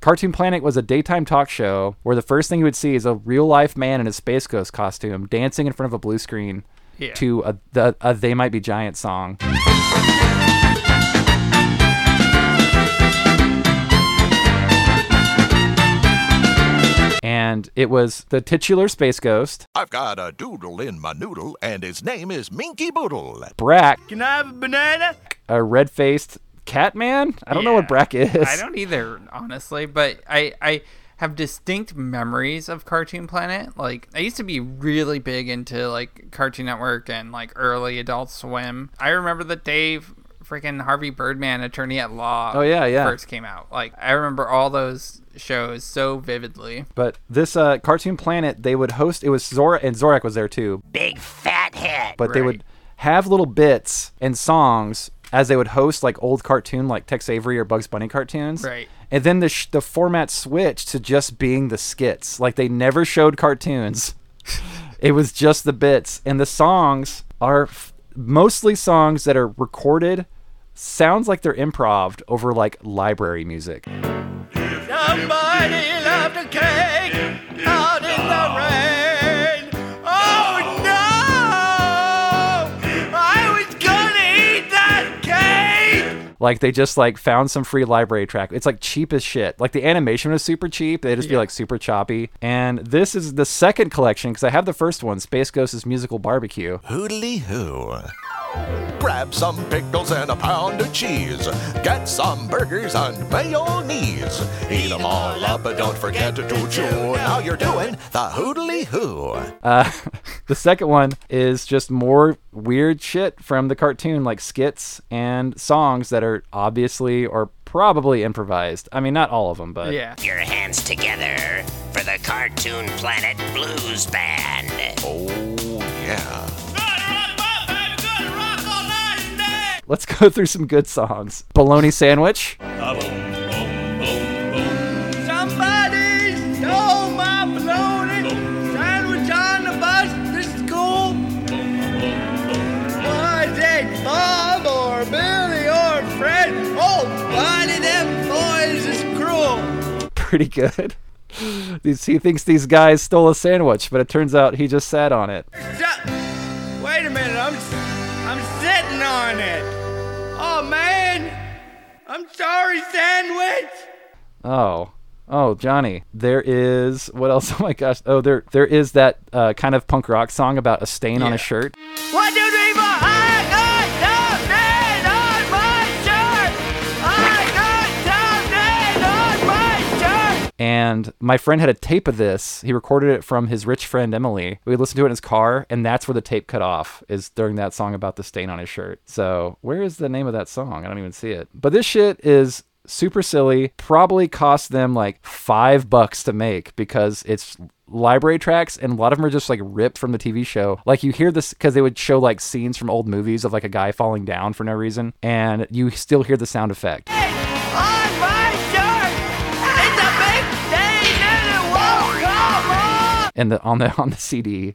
Cartoon 0.00 0.32
Planet 0.32 0.62
was 0.62 0.74
a 0.78 0.80
daytime 0.80 1.26
talk 1.26 1.50
show 1.50 1.94
where 2.04 2.16
the 2.16 2.22
first 2.22 2.48
thing 2.48 2.60
you 2.60 2.64
would 2.64 2.74
see 2.74 2.94
is 2.94 3.04
a 3.04 3.16
real 3.16 3.46
life 3.46 3.76
man 3.76 4.00
in 4.00 4.06
a 4.06 4.12
Space 4.14 4.46
Ghost 4.46 4.72
costume 4.72 5.26
dancing 5.26 5.66
in 5.66 5.74
front 5.74 5.88
of 5.90 5.92
a 5.92 5.98
blue 5.98 6.16
screen 6.16 6.64
Yeah. 6.96 7.12
to 7.16 7.42
a, 7.42 7.58
the, 7.74 7.96
a 8.00 8.14
They 8.14 8.32
Might 8.32 8.50
Be 8.50 8.60
Giant 8.60 8.96
song. 8.96 9.36
And 17.46 17.70
it 17.76 17.88
was 17.90 18.24
the 18.30 18.40
titular 18.40 18.88
Space 18.88 19.20
Ghost, 19.20 19.66
I've 19.76 19.90
got 19.90 20.18
a 20.18 20.32
doodle 20.32 20.80
in 20.80 20.98
my 20.98 21.12
noodle, 21.12 21.56
and 21.62 21.84
his 21.84 22.02
name 22.02 22.32
is 22.32 22.50
Minky 22.50 22.90
Boodle. 22.90 23.44
Brak, 23.56 24.00
Can 24.08 24.20
I 24.20 24.38
have 24.38 24.50
a 24.50 24.52
banana? 24.52 25.14
a 25.48 25.62
red 25.62 25.88
faced 25.88 26.38
cat 26.64 26.96
man. 26.96 27.36
I 27.46 27.54
don't 27.54 27.62
know 27.62 27.74
what 27.74 27.86
Brak 27.86 28.14
is. 28.14 28.34
I 28.34 28.56
don't 28.56 28.76
either, 28.76 29.20
honestly, 29.30 29.86
but 29.86 30.22
I 30.28 30.54
I 30.60 30.82
have 31.18 31.36
distinct 31.36 31.94
memories 31.94 32.68
of 32.68 32.84
Cartoon 32.84 33.28
Planet. 33.28 33.78
Like 33.78 34.08
I 34.12 34.18
used 34.18 34.38
to 34.38 34.42
be 34.42 34.58
really 34.58 35.20
big 35.20 35.48
into 35.48 35.88
like 35.88 36.32
Cartoon 36.32 36.66
Network 36.66 37.08
and 37.08 37.30
like 37.30 37.52
early 37.54 38.00
Adult 38.00 38.28
Swim. 38.30 38.90
I 38.98 39.10
remember 39.10 39.44
the 39.44 39.54
Dave 39.54 40.14
freaking 40.48 40.82
Harvey 40.82 41.10
Birdman 41.10 41.60
Attorney 41.62 41.98
at 41.98 42.12
Law 42.12 42.52
Oh, 42.54 42.60
yeah, 42.62 42.84
yeah. 42.86 43.04
first 43.04 43.28
came 43.28 43.44
out. 43.44 43.70
Like 43.72 43.92
I 44.00 44.12
remember 44.12 44.48
all 44.48 44.70
those 44.70 45.20
shows 45.36 45.84
so 45.84 46.18
vividly. 46.18 46.84
But 46.94 47.18
this 47.28 47.56
uh, 47.56 47.78
Cartoon 47.78 48.16
Planet, 48.16 48.62
they 48.62 48.76
would 48.76 48.92
host. 48.92 49.24
It 49.24 49.30
was 49.30 49.44
Zora 49.44 49.80
and 49.82 49.96
Zorak 49.96 50.22
was 50.22 50.34
there 50.34 50.48
too. 50.48 50.82
Big 50.92 51.18
fat 51.18 51.74
head. 51.74 52.14
But 52.16 52.32
they 52.32 52.42
would 52.42 52.64
have 52.96 53.26
little 53.26 53.46
bits 53.46 54.12
and 54.20 54.38
songs 54.38 55.10
as 55.32 55.48
they 55.48 55.56
would 55.56 55.68
host 55.68 56.02
like 56.02 56.22
old 56.22 56.44
cartoon, 56.44 56.86
like 56.88 57.06
Tex 57.06 57.28
Avery 57.28 57.58
or 57.58 57.64
Bugs 57.64 57.86
Bunny 57.86 58.08
cartoons. 58.08 58.62
Right. 58.64 58.88
And 59.10 59.22
then 59.24 59.40
the 59.40 59.48
sh- 59.48 59.66
the 59.66 59.80
format 59.80 60.30
switched 60.30 60.88
to 60.88 61.00
just 61.00 61.38
being 61.38 61.68
the 61.68 61.78
skits. 61.78 62.40
Like 62.40 62.54
they 62.54 62.68
never 62.68 63.04
showed 63.04 63.36
cartoons. 63.36 64.14
it 65.00 65.12
was 65.12 65.32
just 65.32 65.64
the 65.64 65.72
bits, 65.72 66.22
and 66.24 66.38
the 66.40 66.46
songs 66.46 67.24
are 67.40 67.64
f- 67.64 67.92
mostly 68.14 68.74
songs 68.74 69.24
that 69.24 69.36
are 69.36 69.48
recorded. 69.48 70.26
Sounds 70.78 71.26
like 71.26 71.40
they're 71.40 71.54
improv 71.54 72.20
over 72.28 72.52
like 72.52 72.76
library 72.82 73.46
music. 73.46 73.86
Like 86.40 86.60
they 86.60 86.72
just 86.72 86.96
like 86.96 87.18
found 87.18 87.50
some 87.50 87.64
free 87.64 87.84
library 87.84 88.26
track. 88.26 88.52
It's 88.52 88.66
like 88.66 88.80
cheap 88.80 89.12
as 89.12 89.22
shit. 89.22 89.60
Like 89.60 89.72
the 89.72 89.84
animation 89.84 90.30
was 90.32 90.42
super 90.42 90.68
cheap. 90.68 91.02
They 91.02 91.14
just 91.16 91.28
be 91.28 91.36
like 91.36 91.50
super 91.50 91.78
choppy. 91.78 92.30
And 92.40 92.78
this 92.78 93.14
is 93.14 93.34
the 93.34 93.44
second 93.44 93.90
collection 93.90 94.32
because 94.32 94.44
I 94.44 94.50
have 94.50 94.66
the 94.66 94.72
first 94.72 95.02
one, 95.02 95.20
Space 95.20 95.50
Ghost's 95.50 95.86
Musical 95.86 96.18
Barbecue. 96.18 96.78
Hoodly 96.84 97.38
hoo. 97.38 97.94
Grab 98.98 99.34
some 99.34 99.62
pickles 99.66 100.10
and 100.10 100.30
a 100.30 100.36
pound 100.36 100.80
of 100.80 100.92
cheese. 100.92 101.46
Get 101.84 102.06
some 102.06 102.48
burgers 102.48 102.94
and 102.94 103.30
mayonnaise. 103.30 104.40
Eat 104.70 104.88
them 104.88 105.04
all 105.04 105.44
up, 105.44 105.62
but 105.62 105.76
don't 105.76 105.96
forget 105.96 106.34
to 106.36 106.68
chew. 106.70 106.82
Now 106.82 107.38
you're 107.38 107.56
doing 107.56 107.96
the 108.12 108.30
hoodly 108.30 108.84
hoo. 108.84 109.32
Uh, 109.62 109.90
the 110.46 110.54
second 110.54 110.88
one 110.88 111.12
is 111.28 111.66
just 111.66 111.90
more 111.90 112.38
weird 112.52 113.00
shit 113.02 113.40
from 113.42 113.68
the 113.68 113.76
cartoon, 113.76 114.24
like 114.24 114.40
skits 114.40 115.00
and 115.10 115.60
songs 115.60 116.08
that 116.08 116.24
are 116.24 116.25
obviously 116.52 117.26
or 117.26 117.50
probably 117.64 118.22
improvised. 118.22 118.88
I 118.92 119.00
mean, 119.00 119.14
not 119.14 119.30
all 119.30 119.50
of 119.50 119.58
them, 119.58 119.72
but 119.72 119.92
Yeah. 119.92 120.14
Your 120.20 120.36
hands 120.36 120.82
together 120.82 121.64
for 121.92 122.02
the 122.04 122.18
Cartoon 122.22 122.86
Planet 122.98 123.36
Blues 123.54 124.06
Band. 124.06 124.70
Oh, 125.04 125.26
yeah. 126.04 126.42
let's 129.88 130.06
go 130.06 130.28
through 130.28 130.46
some 130.46 130.66
good 130.66 130.86
songs. 130.86 131.44
Bologna 131.54 131.90
Sandwich. 131.90 132.58
Pretty 150.36 150.50
good. 150.50 150.94
He 151.82 151.94
thinks 152.18 152.44
these 152.44 152.66
guys 152.66 153.00
stole 153.00 153.30
a 153.30 153.34
sandwich, 153.34 153.90
but 153.90 154.02
it 154.02 154.08
turns 154.10 154.34
out 154.34 154.56
he 154.56 154.68
just 154.68 154.86
sat 154.86 155.12
on 155.12 155.30
it. 155.30 155.46
Wait 155.54 157.06
a 157.06 157.10
minute, 157.10 157.36
I'm 157.36 157.54
I'm 158.28 158.42
sitting 158.60 159.00
on 159.02 159.40
it. 159.40 159.62
Oh 160.38 160.62
man, 160.68 161.32
I'm 162.06 162.26
sorry, 162.32 162.80
sandwich. 162.92 163.70
Oh. 164.44 164.92
Oh, 165.26 165.54
Johnny. 165.54 166.04
There 166.12 166.42
is 166.42 167.06
what 167.14 167.30
else? 167.30 167.50
Oh 167.58 167.62
my 167.62 167.72
gosh. 167.72 168.02
Oh, 168.04 168.20
there 168.20 168.44
there 168.52 168.66
is 168.66 168.92
that 168.92 169.18
uh, 169.32 169.54
kind 169.54 169.74
of 169.74 169.86
punk 169.86 170.10
rock 170.10 170.30
song 170.30 170.58
about 170.58 170.82
a 170.82 170.86
stain 170.86 171.22
on 171.22 171.32
a 171.32 171.38
shirt. 171.38 171.74
One, 172.12 172.34
two, 172.34 172.50
three, 172.50 172.74
And 180.58 181.12
my 181.20 181.36
friend 181.36 181.60
had 181.60 181.70
a 181.70 181.74
tape 181.74 182.08
of 182.08 182.16
this. 182.16 182.62
He 182.62 182.72
recorded 182.72 183.10
it 183.10 183.24
from 183.24 183.48
his 183.48 183.66
rich 183.66 183.86
friend 183.86 184.14
Emily. 184.14 184.58
We 184.64 184.76
listened 184.76 184.96
to 184.96 185.02
it 185.02 185.06
in 185.06 185.10
his 185.10 185.20
car, 185.20 185.66
and 185.68 185.84
that's 185.84 186.08
where 186.08 186.14
the 186.14 186.20
tape 186.20 186.46
cut 186.46 186.62
off. 186.62 187.02
Is 187.08 187.28
during 187.30 187.56
that 187.56 187.74
song 187.74 187.94
about 187.94 188.16
the 188.16 188.22
stain 188.22 188.50
on 188.50 188.58
his 188.58 188.68
shirt. 188.68 189.00
So 189.06 189.58
where 189.60 189.82
is 189.82 189.96
the 189.96 190.08
name 190.08 190.26
of 190.26 190.32
that 190.32 190.48
song? 190.48 190.84
I 190.84 190.88
don't 190.88 190.98
even 190.98 191.12
see 191.12 191.30
it. 191.30 191.48
But 191.54 191.72
this 191.72 191.86
shit 191.86 192.24
is 192.24 192.64
super 192.86 193.22
silly. 193.22 193.72
Probably 193.76 194.28
cost 194.28 194.70
them 194.70 194.94
like 194.94 195.24
five 195.24 195.90
bucks 195.90 196.22
to 196.24 196.32
make 196.32 196.74
because 196.76 197.22
it's 197.26 197.56
library 197.88 198.38
tracks 198.38 198.76
and 198.76 198.92
a 198.92 198.96
lot 198.96 199.12
of 199.12 199.18
them 199.18 199.26
are 199.26 199.30
just 199.30 199.48
like 199.48 199.60
ripped 199.62 199.98
from 199.98 200.12
the 200.12 200.18
TV 200.18 200.46
show. 200.46 200.80
Like 200.86 201.02
you 201.02 201.12
hear 201.12 201.30
this 201.30 201.52
because 201.52 201.74
they 201.74 201.82
would 201.82 201.98
show 201.98 202.18
like 202.18 202.40
scenes 202.40 202.76
from 202.76 202.90
old 202.90 203.06
movies 203.06 203.44
of 203.44 203.52
like 203.52 203.64
a 203.64 203.68
guy 203.68 203.92
falling 203.92 204.24
down 204.24 204.52
for 204.52 204.64
no 204.64 204.72
reason, 204.72 205.14
and 205.22 205.66
you 205.70 205.90
still 205.90 206.22
hear 206.22 206.36
the 206.36 206.46
sound 206.46 206.72
effect. 206.72 207.10
On 207.10 207.35
and 213.36 213.52
the 213.52 213.62
on 213.62 213.78
the 213.78 213.94
on 213.96 214.10
the 214.10 214.16
CD 214.16 214.74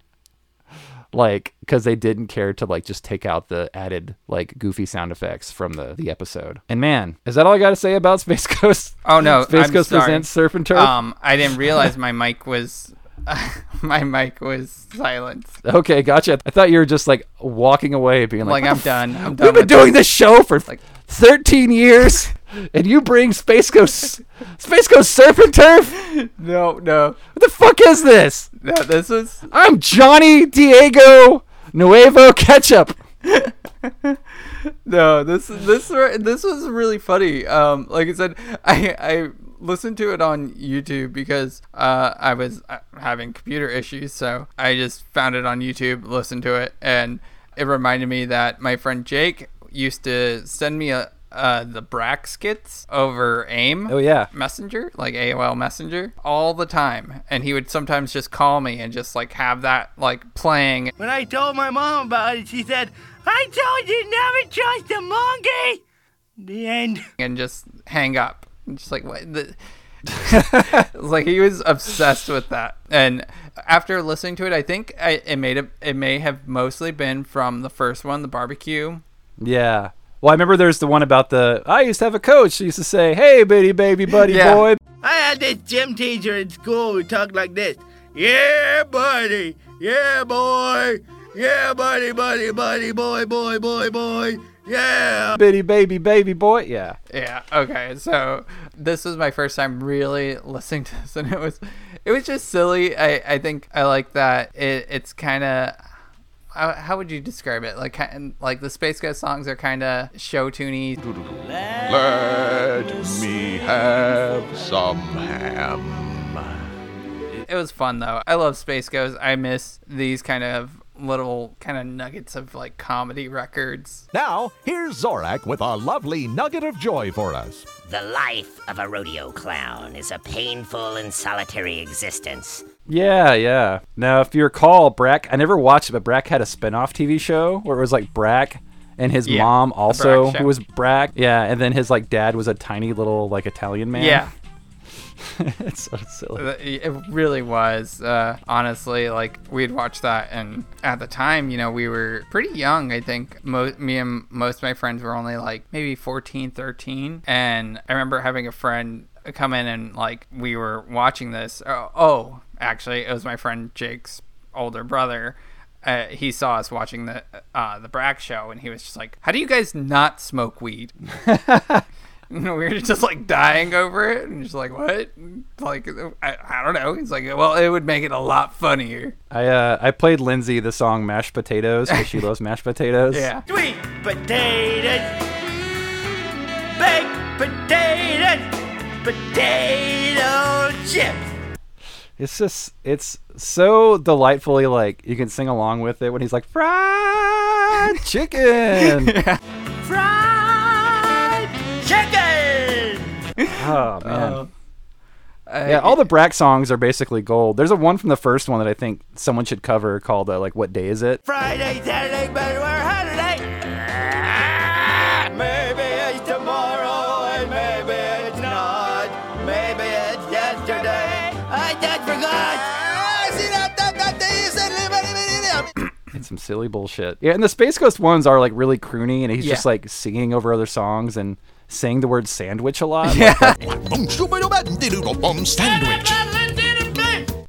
like 1.13 1.54
because 1.60 1.84
they 1.84 1.95
didn't 1.95 2.28
care 2.28 2.54
to 2.54 2.65
like 2.65 2.86
just 2.86 3.04
take 3.04 3.26
out 3.26 3.50
the 3.50 3.69
added 3.74 4.15
like 4.28 4.58
goofy 4.58 4.86
sound 4.86 5.12
effects 5.12 5.52
from 5.52 5.74
the 5.74 5.93
the 5.93 6.10
episode. 6.10 6.62
And 6.69 6.80
man, 6.80 7.17
is 7.26 7.36
that 7.36 7.45
all 7.45 7.54
I 7.54 7.58
got 7.58 7.71
to 7.71 7.76
say 7.76 7.95
about 7.95 8.21
Space 8.21 8.47
Ghost? 8.47 8.95
Oh 9.06 9.19
no, 9.19 9.43
Space 9.50 9.67
I'm 9.67 9.74
Ghost 9.74 9.89
sorry. 9.89 10.04
presents 10.04 10.30
Surf 10.30 10.56
and 10.56 10.65
Turf. 10.65 10.80
Um, 10.80 11.13
I 11.21 11.36
didn't 11.36 11.58
realize 11.58 11.97
my 11.97 12.12
mic 12.12 12.47
was 12.47 12.93
my 13.81 14.03
mic 14.03 14.41
was 14.41 14.88
silenced. 14.95 15.65
okay, 15.65 16.01
gotcha. 16.01 16.39
I 16.45 16.49
thought 16.49 16.71
you 16.71 16.77
were 16.79 16.86
just 16.86 17.07
like 17.07 17.27
walking 17.39 17.93
away, 17.93 18.25
being 18.25 18.45
like, 18.45 18.63
Like 18.63 18.71
I'm 18.71 18.79
done. 18.79 19.15
I'm 19.17 19.36
done. 19.36 19.47
We've 19.47 19.53
been 19.55 19.67
doing 19.67 19.93
this. 19.93 20.01
this 20.01 20.07
show 20.07 20.43
for 20.43 20.60
Like- 20.67 20.81
13 21.07 21.71
years, 21.71 22.29
and 22.73 22.88
you 22.88 23.01
bring 23.01 23.34
Space 23.34 23.69
Ghost, 23.69 24.21
Space 24.57 24.88
Ghost 24.88 25.12
Surf 25.12 25.39
and 25.39 25.53
Turf. 25.53 25.91
No, 26.38 26.79
no, 26.79 27.15
What 27.34 27.41
the 27.43 27.49
fuck 27.49 27.79
is 27.86 28.03
this? 28.03 28.49
no. 28.62 28.73
This 28.73 29.10
was 29.10 29.43
I'm 29.51 29.79
Johnny 29.79 30.45
Diego 30.45 31.43
Nuevo 31.73 32.31
Ketchup. 32.31 32.95
no. 34.86 35.23
This 35.23 35.47
this 35.47 35.88
this 35.88 36.43
was 36.43 36.67
really 36.69 36.97
funny. 36.97 37.45
Um, 37.45 37.88
like 37.89 38.07
I 38.07 38.13
said, 38.13 38.36
I 38.63 38.95
I 38.99 39.29
listened 39.62 39.95
to 39.97 40.12
it 40.13 40.21
on 40.21 40.52
YouTube 40.56 41.13
because 41.13 41.62
uh 41.74 42.13
I 42.17 42.34
was 42.34 42.62
uh, 42.67 42.80
having 43.00 43.32
computer 43.34 43.69
issues, 43.69 44.12
so 44.12 44.47
I 44.58 44.76
just 44.76 45.04
found 45.13 45.36
it 45.36 45.45
on 45.45 45.60
YouTube, 45.62 46.06
listened 46.06 46.43
to 46.43 46.56
it, 46.56 46.74
and 46.82 47.19
it 47.56 47.65
reminded 47.65 48.08
me 48.08 48.26
that 48.26 48.60
my 48.60 48.76
friend 48.76 49.06
Jake 49.06 49.47
used 49.71 50.04
to 50.04 50.45
send 50.47 50.78
me 50.78 50.89
a. 50.91 51.12
Uh, 51.34 51.63
the 51.63 51.82
Brak 51.82 52.28
skits 52.28 52.86
over 52.89 53.45
AIM. 53.47 53.88
Oh 53.89 54.00
yeah. 54.00 54.28
Messenger, 54.34 54.91
like 54.97 55.13
AOL 55.13 55.56
Messenger, 55.56 56.13
all 56.26 56.54
the 56.54 56.65
time. 56.65 57.24
And 57.30 57.45
he 57.45 57.54
would 57.54 57.69
sometimes 57.69 58.12
just 58.12 58.32
call 58.32 58.60
me 58.60 58.82
and 58.82 58.91
just 58.91 59.15
like 59.15 59.32
have 59.32 59.62
that 59.62 59.91
like 59.97 60.34
playing. 60.34 60.91
When 60.97 61.08
I 61.08 61.24
told 61.24 61.56
my 61.56 61.69
mom 61.69 62.08
about 62.08 62.36
it, 62.36 62.50
she 62.50 62.63
said, 62.63 62.91
I 63.26 63.45
told 63.45 63.88
you 63.88 64.12
never 64.12 64.52
trust 64.52 64.91
a 64.91 65.00
monkey. 65.00 65.84
The 66.38 66.67
end. 66.67 67.06
and 67.17 67.38
just 67.38 67.63
hang 67.88 68.17
up. 68.17 68.40
And 68.67 68.78
just 68.78 68.91
like 68.91 69.04
what 69.04 69.32
the 69.34 69.56
It's 70.06 70.93
like 70.95 71.28
he 71.28 71.39
was 71.39 71.62
obsessed 71.65 72.28
with 72.30 72.50
that. 72.50 72.78
And 72.89 73.26
after 73.67 74.02
listening 74.02 74.36
to 74.38 74.45
it, 74.45 74.54
I 74.54 74.62
think 74.62 74.93
I, 75.00 75.21
it 75.26 75.38
made 75.38 75.58
it 75.58 75.69
it 75.82 75.95
may 75.95 76.19
have 76.19 76.47
mostly 76.47 76.91
been 76.91 77.24
from 77.24 77.62
the 77.62 77.69
first 77.69 78.04
one, 78.04 78.21
the 78.21 78.28
barbecue. 78.28 79.00
Yeah. 79.39 79.91
Well, 80.19 80.32
I 80.32 80.34
remember 80.34 80.56
there's 80.58 80.80
the 80.80 80.88
one 80.88 81.02
about 81.02 81.30
the. 81.32 81.63
I 81.65 81.82
used 81.82 82.00
to 82.00 82.06
have 82.06 82.15
a 82.15 82.19
coach 82.19 82.60
who 82.60 82.65
used 82.65 82.78
to 82.78 82.84
say, 82.84 83.15
"Hey, 83.15 83.43
bitty 83.43 83.71
baby 83.71 84.06
buddy 84.06 84.34
Yeah. 84.34 84.54
boy." 84.54 84.76
I 85.04 85.13
had 85.15 85.39
this 85.39 85.56
gym 85.65 85.95
teacher 85.95 86.38
in 86.38 86.50
school 86.50 86.93
who 86.93 87.04
talked 87.04 87.34
like 87.34 87.56
this. 87.56 87.78
Yeah, 88.15 88.84
buddy. 88.84 89.56
Yeah, 89.80 90.24
boy. 90.24 91.00
Yeah, 91.36 91.74
buddy, 91.74 92.12
buddy, 92.12 92.52
buddy, 92.52 92.91
boy, 92.91 93.26
boy, 93.26 93.58
boy, 93.58 93.89
boy. 93.89 94.38
Yeah. 94.65 95.38
Bitty 95.38 95.62
baby 95.62 95.97
baby 95.97 96.34
boy. 96.34 96.63
Yeah. 96.63 96.97
Yeah. 97.13 97.43
Okay. 97.52 97.95
So 97.95 98.45
this 98.78 99.06
was 99.06 99.17
my 99.17 99.32
first 99.32 99.56
time 99.56 99.84
really 99.84 100.38
listening 100.38 100.84
to 100.86 100.95
this, 101.02 101.15
and 101.15 101.32
it 101.32 101.39
was, 101.39 101.60
it 102.06 102.12
was 102.12 102.26
just 102.26 102.50
silly. 102.50 102.95
I 102.95 103.21
I 103.34 103.38
think 103.39 103.67
I 103.74 103.84
like 103.84 104.13
that. 104.13 104.56
It 104.56 104.88
it's 104.89 105.13
kind 105.13 105.43
of. 105.43 105.74
How, 106.54 106.74
how 106.74 106.97
would 106.97 107.10
you 107.10 107.21
describe 107.21 107.63
it? 107.63 107.78
Like, 107.78 107.93
kind 107.93 108.36
like 108.41 108.60
the 108.60 108.69
Space 108.69 109.00
Ghost 109.00 109.21
songs 109.21 109.47
are 109.47 109.56
kind 109.56 109.82
of 109.84 110.10
show 110.19 110.52
tuney. 110.52 110.97
Let 111.47 112.93
me 113.21 113.58
have 113.60 114.58
some 114.58 114.97
ham. 114.97 116.02
It 117.47 117.56
was 117.56 117.71
fun 117.71 118.00
though. 118.00 118.21
I 118.28 118.36
love 118.36 118.58
Space 118.58 118.89
Ghost. 118.89 119.17
I 119.21 119.38
miss 119.38 119.80
these 119.88 120.21
kind 120.21 120.43
of 120.43 120.81
little 121.08 121.56
kind 121.60 121.78
of 121.78 121.86
nuggets 121.86 122.36
of 122.36 122.54
like 122.56 122.78
comedy 122.78 123.28
records. 123.28 124.08
Now, 124.14 124.52
here's 124.66 125.02
Zorak 125.02 125.46
with 125.46 125.62
a 125.62 125.76
lovely 125.76 126.28
nugget 126.28 126.64
of 126.64 126.78
joy 126.80 127.12
for 127.12 127.34
us. 127.34 127.66
The 127.90 128.02
life 128.02 128.60
of 128.70 128.80
a 128.80 128.88
rodeo 128.88 129.32
clown 129.32 129.96
is 129.96 130.12
a 130.12 130.20
painful 130.20 130.96
and 130.96 131.14
solitary 131.14 131.80
existence. 131.80 132.64
Yeah, 132.88 133.34
yeah. 133.34 133.80
Now, 133.96 134.22
if 134.22 134.34
you 134.34 134.44
recall, 134.44 134.90
Brak, 134.90 135.28
I 135.32 135.36
never 135.36 135.58
watched 135.58 135.90
it, 135.90 135.94
but 135.94 136.04
Brak 136.04 136.28
had 136.28 136.42
a 136.42 136.46
spin-off 136.46 136.94
TV 136.94 137.20
show 137.20 137.60
where 137.60 137.78
it 137.78 137.82
was 137.82 137.92
like 137.92 138.14
Brak 138.14 138.62
and 138.98 139.12
his 139.12 139.28
Yeah, 139.28 139.44
mom 139.44 139.74
also, 139.74 140.32
Brak 140.32 140.42
who 140.42 140.48
was 140.48 140.60
Brak. 140.60 141.12
Yeah, 141.16 141.44
and 141.44 141.60
then 141.60 141.72
his 141.74 141.90
like 141.90 142.10
dad 142.10 142.36
was 142.36 142.48
a 142.48 142.54
tiny 142.54 142.94
little 142.94 143.30
like 143.30 143.46
Italian 143.46 143.92
man. 143.92 144.04
Yeah, 144.04 144.30
it's 145.60 145.84
so 145.84 145.97
silly. 146.10 146.43
it 146.43 146.91
really 147.10 147.41
was. 147.41 148.01
Uh, 148.01 148.38
honestly, 148.47 149.10
like 149.10 149.39
we'd 149.49 149.71
watch 149.71 150.01
that, 150.01 150.29
and 150.31 150.65
at 150.84 150.99
the 150.99 151.07
time, 151.07 151.49
you 151.49 151.57
know, 151.57 151.71
we 151.71 151.88
were 151.88 152.23
pretty 152.31 152.57
young. 152.57 152.91
I 152.91 153.01
think 153.01 153.43
mo- 153.43 153.73
me 153.77 153.97
and 153.97 154.25
most 154.29 154.57
of 154.57 154.63
my 154.63 154.73
friends 154.73 155.01
were 155.03 155.15
only 155.15 155.38
like 155.38 155.63
maybe 155.71 155.95
14, 155.95 156.51
13. 156.51 157.23
and 157.27 157.81
I 157.88 157.93
remember 157.93 158.21
having 158.21 158.47
a 158.47 158.51
friend 158.51 159.07
come 159.34 159.53
in 159.53 159.67
and 159.67 159.95
like 159.95 160.27
we 160.36 160.55
were 160.55 160.81
watching 160.89 161.31
this. 161.31 161.62
Oh, 161.65 161.91
oh 161.95 162.41
actually, 162.60 163.05
it 163.05 163.13
was 163.13 163.23
my 163.23 163.36
friend 163.38 163.73
Jake's 163.75 164.21
older 164.53 164.84
brother. 164.84 165.36
uh, 165.84 166.05
he 166.07 166.31
saw 166.31 166.55
us 166.55 166.69
watching 166.71 167.05
the 167.05 167.23
uh, 167.55 167.79
the 167.79 167.89
Brak 167.89 168.19
show, 168.19 168.51
and 168.51 168.62
he 168.62 168.69
was 168.69 168.84
just 168.84 168.95
like, 168.97 169.17
"How 169.21 169.31
do 169.31 169.39
you 169.39 169.47
guys 169.47 169.73
not 169.73 170.19
smoke 170.21 170.62
weed?" 170.62 170.93
And 172.32 172.44
we 172.44 172.50
were 172.50 172.80
just 172.80 173.04
like 173.04 173.28
dying 173.28 173.74
over 173.74 174.10
it, 174.10 174.28
and 174.28 174.44
just 174.44 174.56
like, 174.56 174.76
"What?" 174.78 175.12
Like, 175.60 175.88
I, 176.24 176.38
I 176.48 176.63
don't 176.63 176.74
know. 176.74 176.94
He's 176.94 177.12
like, 177.12 177.26
"Well, 177.26 177.56
it 177.56 177.67
would 177.70 177.86
make 177.86 178.04
it 178.04 178.12
a 178.12 178.20
lot 178.20 178.56
funnier." 178.56 179.15
I 179.30 179.48
uh, 179.48 179.78
I 179.82 179.91
played 179.91 180.20
Lindsay 180.20 180.60
the 180.60 180.72
song 180.72 181.06
"Mashed 181.06 181.34
Potatoes" 181.34 181.89
because 181.89 182.08
she 182.08 182.20
loves 182.20 182.39
mashed 182.41 182.63
potatoes. 182.63 183.15
Yeah. 183.22 183.44
Sweet 183.46 183.76
potatoes, 184.02 185.28
baked 186.80 187.38
potatoes, 187.38 188.41
potato 189.04 190.72
chips. 190.88 191.17
It's 192.17 192.38
just 192.38 192.74
it's 192.84 193.17
so 193.36 193.98
delightfully 193.98 194.67
like 194.67 195.02
you 195.06 195.15
can 195.15 195.28
sing 195.30 195.48
along 195.48 195.82
with 195.82 196.02
it 196.02 196.10
when 196.12 196.22
he's 196.22 196.34
like 196.34 196.46
fried 196.46 197.96
chicken. 198.06 199.08
Fried 199.84 201.50
chicken. 201.86 202.20
Oh 203.47 203.99
man. 204.06 204.51
Uh, 205.47 205.65
yeah, 205.67 205.80
all 205.80 205.95
the 205.97 206.06
Brak 206.06 206.34
songs 206.34 206.71
are 206.71 206.77
basically 206.77 207.21
gold. 207.21 207.58
There's 207.58 207.71
a 207.71 207.75
one 207.75 207.97
from 207.97 208.08
the 208.10 208.15
first 208.15 208.47
one 208.47 208.60
that 208.60 208.67
I 208.69 208.73
think 208.73 209.01
someone 209.15 209.43
should 209.43 209.62
cover 209.63 209.99
called 209.99 210.30
uh, 210.30 210.39
like 210.39 210.56
"What 210.56 210.71
Day 210.71 210.88
Is 210.88 211.01
It?" 211.04 211.21
Friday, 211.25 211.82
Saturday, 211.84 212.32
but 212.34 212.54
we're 212.56 212.80
holiday. 212.80 213.38
Ah, 214.23 215.30
Maybe 215.36 215.82
it's 215.82 216.25
tomorrow 216.27 217.25
and 217.36 217.49
maybe 217.49 217.99
it's 218.27 218.39
not. 218.39 219.10
Maybe 219.45 219.84
it's 219.84 220.32
yesterday. 220.32 221.34
I 221.49 221.73
just 221.82 222.01
forgot. 222.04 222.82
and 226.13 226.25
some 226.25 226.38
silly 226.38 226.67
bullshit. 226.67 227.17
Yeah, 227.21 227.34
and 227.34 227.41
the 227.43 227.49
Space 227.49 227.77
Ghost 227.77 227.99
ones 227.99 228.27
are 228.27 228.39
like 228.39 228.51
really 228.56 228.77
croony, 228.77 229.23
and 229.23 229.32
he's 229.32 229.45
just 229.45 229.65
like 229.65 229.89
singing 229.89 230.34
over 230.34 230.54
other 230.54 230.65
songs 230.65 231.17
and 231.17 231.38
saying 231.71 232.01
the 232.01 232.07
word 232.07 232.27
sandwich 232.27 232.81
a 232.81 232.86
lot. 232.86 233.15
Yeah. 233.15 233.34
Sandwich. 235.45 236.12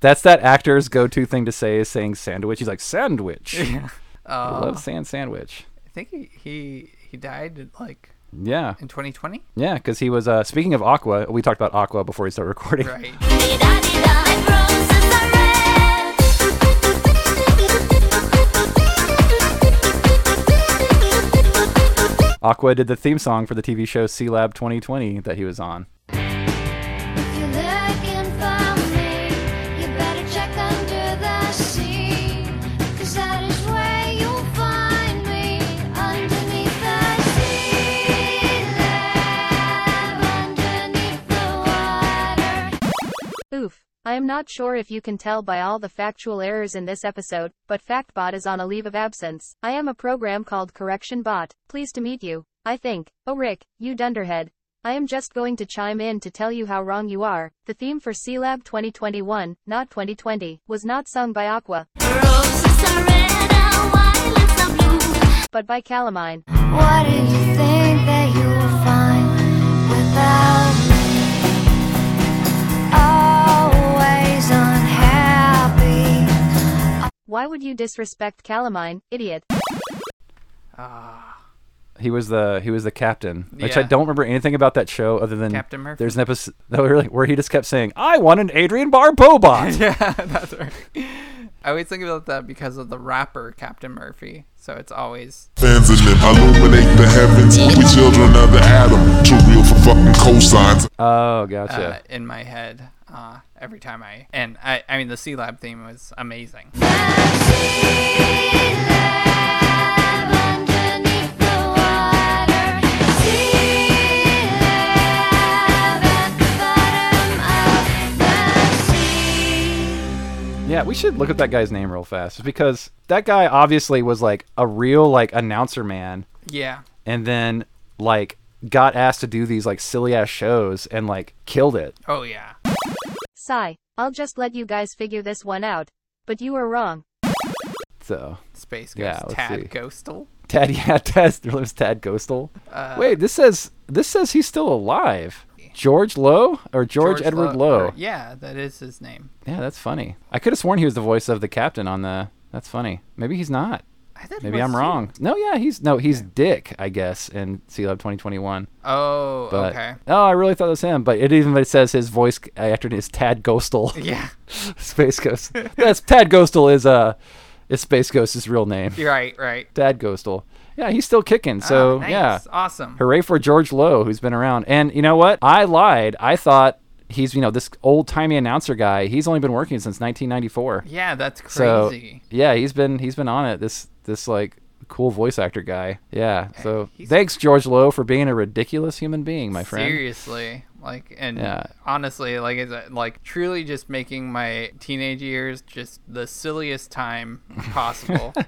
That's 0.00 0.22
that 0.22 0.40
actor's 0.40 0.88
go-to 0.88 1.26
thing 1.26 1.44
to 1.44 1.52
say 1.52 1.78
is 1.78 1.88
saying 1.88 2.16
sandwich. 2.16 2.58
He's 2.58 2.68
like 2.68 2.80
sandwich. 2.80 3.58
I 3.60 3.88
uh, 4.26 4.60
love 4.60 4.78
sand 4.78 5.06
sandwich. 5.06 5.64
I 5.86 5.90
think 5.90 6.08
he, 6.10 6.30
he 6.42 6.90
he 7.10 7.16
died 7.16 7.68
like 7.78 8.10
Yeah, 8.32 8.74
in 8.80 8.88
2020. 8.88 9.42
yeah, 9.54 9.74
because 9.74 9.98
he 10.00 10.10
was. 10.10 10.26
Uh, 10.26 10.42
speaking 10.42 10.74
of 10.74 10.82
Aqua, 10.82 11.26
we 11.30 11.42
talked 11.42 11.60
about 11.60 11.74
Aqua 11.74 12.02
before 12.04 12.24
we 12.24 12.30
started 12.30 12.48
recording. 12.48 12.86
Right. 12.86 13.12
Aqua 22.44 22.74
did 22.74 22.88
the 22.88 22.96
theme 22.96 23.20
song 23.20 23.46
for 23.46 23.54
the 23.54 23.62
TV 23.62 23.86
show 23.86 24.06
Sealab 24.06 24.52
2020 24.52 25.20
that 25.20 25.36
he 25.36 25.44
was 25.44 25.60
on. 25.60 25.86
I 44.12 44.16
am 44.16 44.26
not 44.26 44.46
sure 44.46 44.76
if 44.76 44.90
you 44.90 45.00
can 45.00 45.16
tell 45.16 45.40
by 45.40 45.62
all 45.62 45.78
the 45.78 45.88
factual 45.88 46.42
errors 46.42 46.74
in 46.74 46.84
this 46.84 47.02
episode, 47.02 47.50
but 47.66 47.82
FactBot 47.82 48.34
is 48.34 48.46
on 48.46 48.60
a 48.60 48.66
leave 48.66 48.84
of 48.84 48.94
absence. 48.94 49.56
I 49.62 49.70
am 49.70 49.88
a 49.88 49.94
program 49.94 50.44
called 50.44 50.74
Correction 50.74 51.22
Bot. 51.22 51.54
Pleased 51.66 51.94
to 51.94 52.02
meet 52.02 52.22
you. 52.22 52.44
I 52.66 52.76
think. 52.76 53.10
Oh 53.26 53.34
Rick, 53.34 53.64
you 53.78 53.94
dunderhead. 53.94 54.50
I 54.84 54.92
am 54.92 55.06
just 55.06 55.32
going 55.32 55.56
to 55.56 55.64
chime 55.64 55.98
in 55.98 56.20
to 56.20 56.30
tell 56.30 56.52
you 56.52 56.66
how 56.66 56.82
wrong 56.82 57.08
you 57.08 57.22
are. 57.22 57.52
The 57.64 57.72
theme 57.72 58.00
for 58.00 58.12
Sealab 58.12 58.64
2021, 58.64 59.56
not 59.66 59.88
2020, 59.88 60.60
was 60.68 60.84
not 60.84 61.08
sung 61.08 61.32
by 61.32 61.46
Aqua, 61.46 61.86
but 65.50 65.66
by 65.66 65.80
Calamine. 65.80 66.44
Why 77.32 77.46
would 77.46 77.62
you 77.62 77.72
disrespect 77.72 78.44
Calamine, 78.44 79.00
idiot? 79.10 79.42
Ah. 80.76 81.38
He 81.98 82.10
was 82.10 82.28
the 82.28 82.60
he 82.62 82.70
was 82.70 82.84
the 82.84 82.90
captain, 82.90 83.46
which 83.52 83.74
I 83.74 83.80
Yeah. 83.80 83.86
don't 83.86 84.00
remember 84.02 84.22
anything 84.22 84.54
about 84.54 84.74
that 84.74 84.90
show 84.90 85.16
other 85.16 85.34
than 85.36 85.50
Captain 85.52 85.80
Murphy. 85.80 85.96
There's 85.98 86.14
an 86.16 86.20
episode 86.20 86.52
where, 86.68 86.98
like, 86.98 87.08
where 87.10 87.24
he 87.24 87.34
just 87.34 87.50
kept 87.50 87.64
saying, 87.64 87.92
"I 87.96 88.18
want 88.18 88.40
an 88.40 88.50
Adrienne 88.50 88.90
Barbeau 88.90 89.38
bot." 89.38 89.72
yeah, 89.78 89.94
that's 90.12 90.52
right. 90.52 90.72
I 91.64 91.70
always 91.70 91.86
think 91.86 92.02
about 92.02 92.26
that 92.26 92.46
because 92.46 92.76
of 92.76 92.90
the 92.90 92.98
rapper 92.98 93.52
Captain 93.56 93.92
Murphy. 93.92 94.44
So 94.56 94.74
it's 94.74 94.92
always 94.92 95.48
Fans 95.56 95.88
and 95.88 95.98
them 96.00 96.18
illuminate 96.36 96.96
the 96.98 97.06
heavens. 97.06 97.56
We 97.56 97.82
children 97.94 98.34
of 98.36 98.52
the 98.52 98.60
atom, 98.60 99.22
too 99.24 99.36
real 99.48 99.61
for 99.61 99.61
fucking 99.84 100.12
cosigns. 100.14 100.88
Oh, 100.98 101.04
uh, 101.42 101.46
gotcha. 101.46 102.02
in 102.08 102.26
my 102.26 102.42
head 102.42 102.88
uh, 103.12 103.38
every 103.60 103.80
time 103.80 104.02
I 104.02 104.26
and 104.32 104.56
I 104.62 104.82
I 104.88 104.98
mean 104.98 105.08
the 105.08 105.16
Sealab 105.16 105.58
theme 105.60 105.84
was 105.84 106.12
amazing. 106.16 106.70
Underneath 110.02 111.38
the 111.38 111.56
water, 111.76 112.82
sea 113.20 113.52
lab 114.60 116.02
at 116.04 116.32
the 116.38 116.50
bottom 116.58 117.40
of 117.40 118.18
the 118.18 118.76
sea. 120.66 120.72
Yeah, 120.72 120.82
we 120.84 120.94
should 120.94 121.18
look 121.18 121.30
at 121.30 121.38
that 121.38 121.50
guy's 121.50 121.70
name 121.70 121.90
real 121.92 122.04
fast, 122.04 122.42
because 122.44 122.90
that 123.08 123.24
guy 123.24 123.46
obviously 123.46 124.02
was 124.02 124.20
like 124.22 124.46
a 124.56 124.66
real 124.66 125.08
like 125.10 125.32
announcer 125.32 125.84
man, 125.84 126.24
Yeah. 126.46 126.80
and 127.06 127.26
then 127.26 127.64
like 127.98 128.36
got 128.68 128.94
asked 128.96 129.20
to 129.20 129.26
do 129.26 129.46
these 129.46 129.66
like 129.66 129.80
silly 129.80 130.14
ass 130.14 130.28
shows 130.28 130.86
and 130.86 131.06
like 131.06 131.34
killed 131.46 131.76
it. 131.76 131.96
Oh 132.08 132.22
yeah. 132.22 132.54
Sigh. 133.34 133.76
I'll 133.98 134.10
just 134.10 134.38
let 134.38 134.54
you 134.54 134.64
guys 134.64 134.94
figure 134.94 135.22
this 135.22 135.44
one 135.44 135.64
out. 135.64 135.90
But 136.26 136.40
you 136.40 136.52
were 136.54 136.68
wrong. 136.68 137.04
So 138.00 138.38
Space 138.54 138.94
Ghost. 138.94 139.04
Yeah, 139.04 139.20
let's 139.24 139.34
Tad 139.34 139.60
see. 139.60 139.66
Ghostal. 139.68 140.26
Tad, 140.48 140.70
yeah, 140.86 140.98
Tad, 140.98 141.32
there 141.42 141.52
was 141.58 141.72
Tad 141.72 142.02
Ghostal. 142.02 142.50
Uh, 142.70 142.96
Wait, 142.98 143.18
this 143.20 143.32
says 143.32 143.70
this 143.86 144.06
says 144.08 144.32
he's 144.32 144.46
still 144.46 144.68
alive. 144.72 145.46
George 145.74 146.18
Lowe 146.18 146.60
or 146.74 146.84
George, 146.84 147.22
Edward 147.22 147.56
Lowe? 147.56 147.86
or- 147.86 147.92
yeah, 147.96 148.34
that 148.40 148.56
is 148.56 148.78
his 148.80 149.00
name. 149.00 149.30
Yeah, 149.46 149.58
that's 149.60 149.78
funny. 149.78 150.16
I 150.30 150.38
could 150.38 150.52
have 150.52 150.58
sworn 150.58 150.78
he 150.78 150.84
was 150.84 150.92
the 150.94 151.00
voice 151.00 151.28
of 151.30 151.40
the 151.40 151.48
captain 151.48 151.88
on 151.88 152.02
the. 152.02 152.28
That's 152.52 152.68
funny. 152.68 153.00
Maybe 153.16 153.36
he's 153.36 153.48
not. 153.50 153.82
I 154.22 154.26
thought 154.26 154.38
it 154.38 154.42
Maybe 154.44 154.62
I'm 154.62 154.74
wrong. 154.76 155.12
No, 155.18 155.36
yeah, 155.36 155.56
he's 155.58 155.82
no, 155.82 155.98
he's 155.98 156.20
Dick, 156.22 156.74
I 156.78 156.88
guess, 156.88 157.28
in 157.28 157.58
Sealab 157.68 157.94
2021. 157.98 158.68
Oh, 158.84 159.48
But 159.50 159.72
okay. 159.72 159.94
oh, 160.06 160.24
I 160.24 160.30
really 160.32 160.54
thought 160.54 160.66
it 160.66 160.70
was 160.70 160.80
him. 160.80 161.02
But 161.02 161.18
it 161.18 161.32
even 161.32 161.64
says 161.64 161.92
his 161.92 162.08
voice 162.08 162.38
actor 162.56 162.88
is 162.88 163.08
Tad 163.08 163.42
Ghostal. 163.42 163.92
Yeah. 164.04 164.28
Space 164.76 165.18
Ghost. 165.20 165.52
That's 165.76 166.00
Tad 166.00 166.28
Ghostal 166.30 166.72
is 166.72 166.86
uh, 166.86 167.14
is 167.68 167.80
Space 167.80 168.10
Ghost's 168.10 168.46
real 168.48 168.66
name. 168.66 168.92
Right, 168.98 169.36
right. 169.38 169.72
Tad 169.74 169.98
Ghostal. 169.98 170.44
Yeah, 170.76 170.90
he's 170.90 171.04
still 171.04 171.22
kicking. 171.22 171.60
So 171.60 171.96
Ah, 171.96 172.00
nice. 172.00 172.10
yeah, 172.10 172.38
Awesome. 172.50 172.96
hooray 172.96 173.20
for 173.20 173.38
George 173.38 173.72
Lowe, 173.72 174.04
who's 174.04 174.20
been 174.20 174.32
around. 174.32 174.64
And 174.68 174.94
you 174.94 175.02
know 175.02 175.16
what? 175.16 175.38
I 175.42 175.64
lied. 175.64 176.16
I 176.18 176.36
thought 176.36 176.78
he's 177.12 177.34
you 177.34 177.40
know 177.40 177.50
this 177.50 177.70
old 177.82 178.08
timey 178.08 178.36
announcer 178.36 178.74
guy. 178.74 179.06
He's 179.06 179.28
only 179.28 179.40
been 179.40 179.52
working 179.52 179.78
since 179.78 180.00
1994. 180.00 180.84
Yeah, 180.86 181.14
that's 181.14 181.40
So 181.52 181.88
crazy. 181.88 182.22
yeah, 182.30 182.54
he's 182.54 182.72
been 182.72 182.98
he's 182.98 183.14
been 183.14 183.28
on 183.28 183.46
it. 183.46 183.60
This 183.60 183.88
this 184.04 184.26
like 184.26 184.56
cool 184.88 185.10
voice 185.10 185.38
actor 185.38 185.62
guy. 185.62 185.98
Yeah. 186.10 186.48
So 186.62 186.90
he's- 186.96 187.08
thanks 187.08 187.36
George 187.36 187.66
Lowe 187.66 187.90
for 187.90 188.04
being 188.04 188.28
a 188.28 188.34
ridiculous 188.34 188.98
human 188.98 189.22
being, 189.22 189.52
my 189.52 189.64
friend. 189.64 189.88
Seriously, 189.88 190.64
like, 190.82 191.14
and 191.18 191.38
Yeah. 191.38 191.62
honestly, 191.86 192.38
like, 192.40 192.58
is 192.58 192.70
it 192.72 192.92
like 192.92 193.22
truly 193.22 193.64
just 193.64 193.88
making 193.88 194.30
my 194.32 194.72
teenage 194.80 195.22
years 195.22 195.62
just 195.62 196.00
the 196.08 196.26
silliest 196.26 196.90
time 196.90 197.40
possible? 197.70 198.34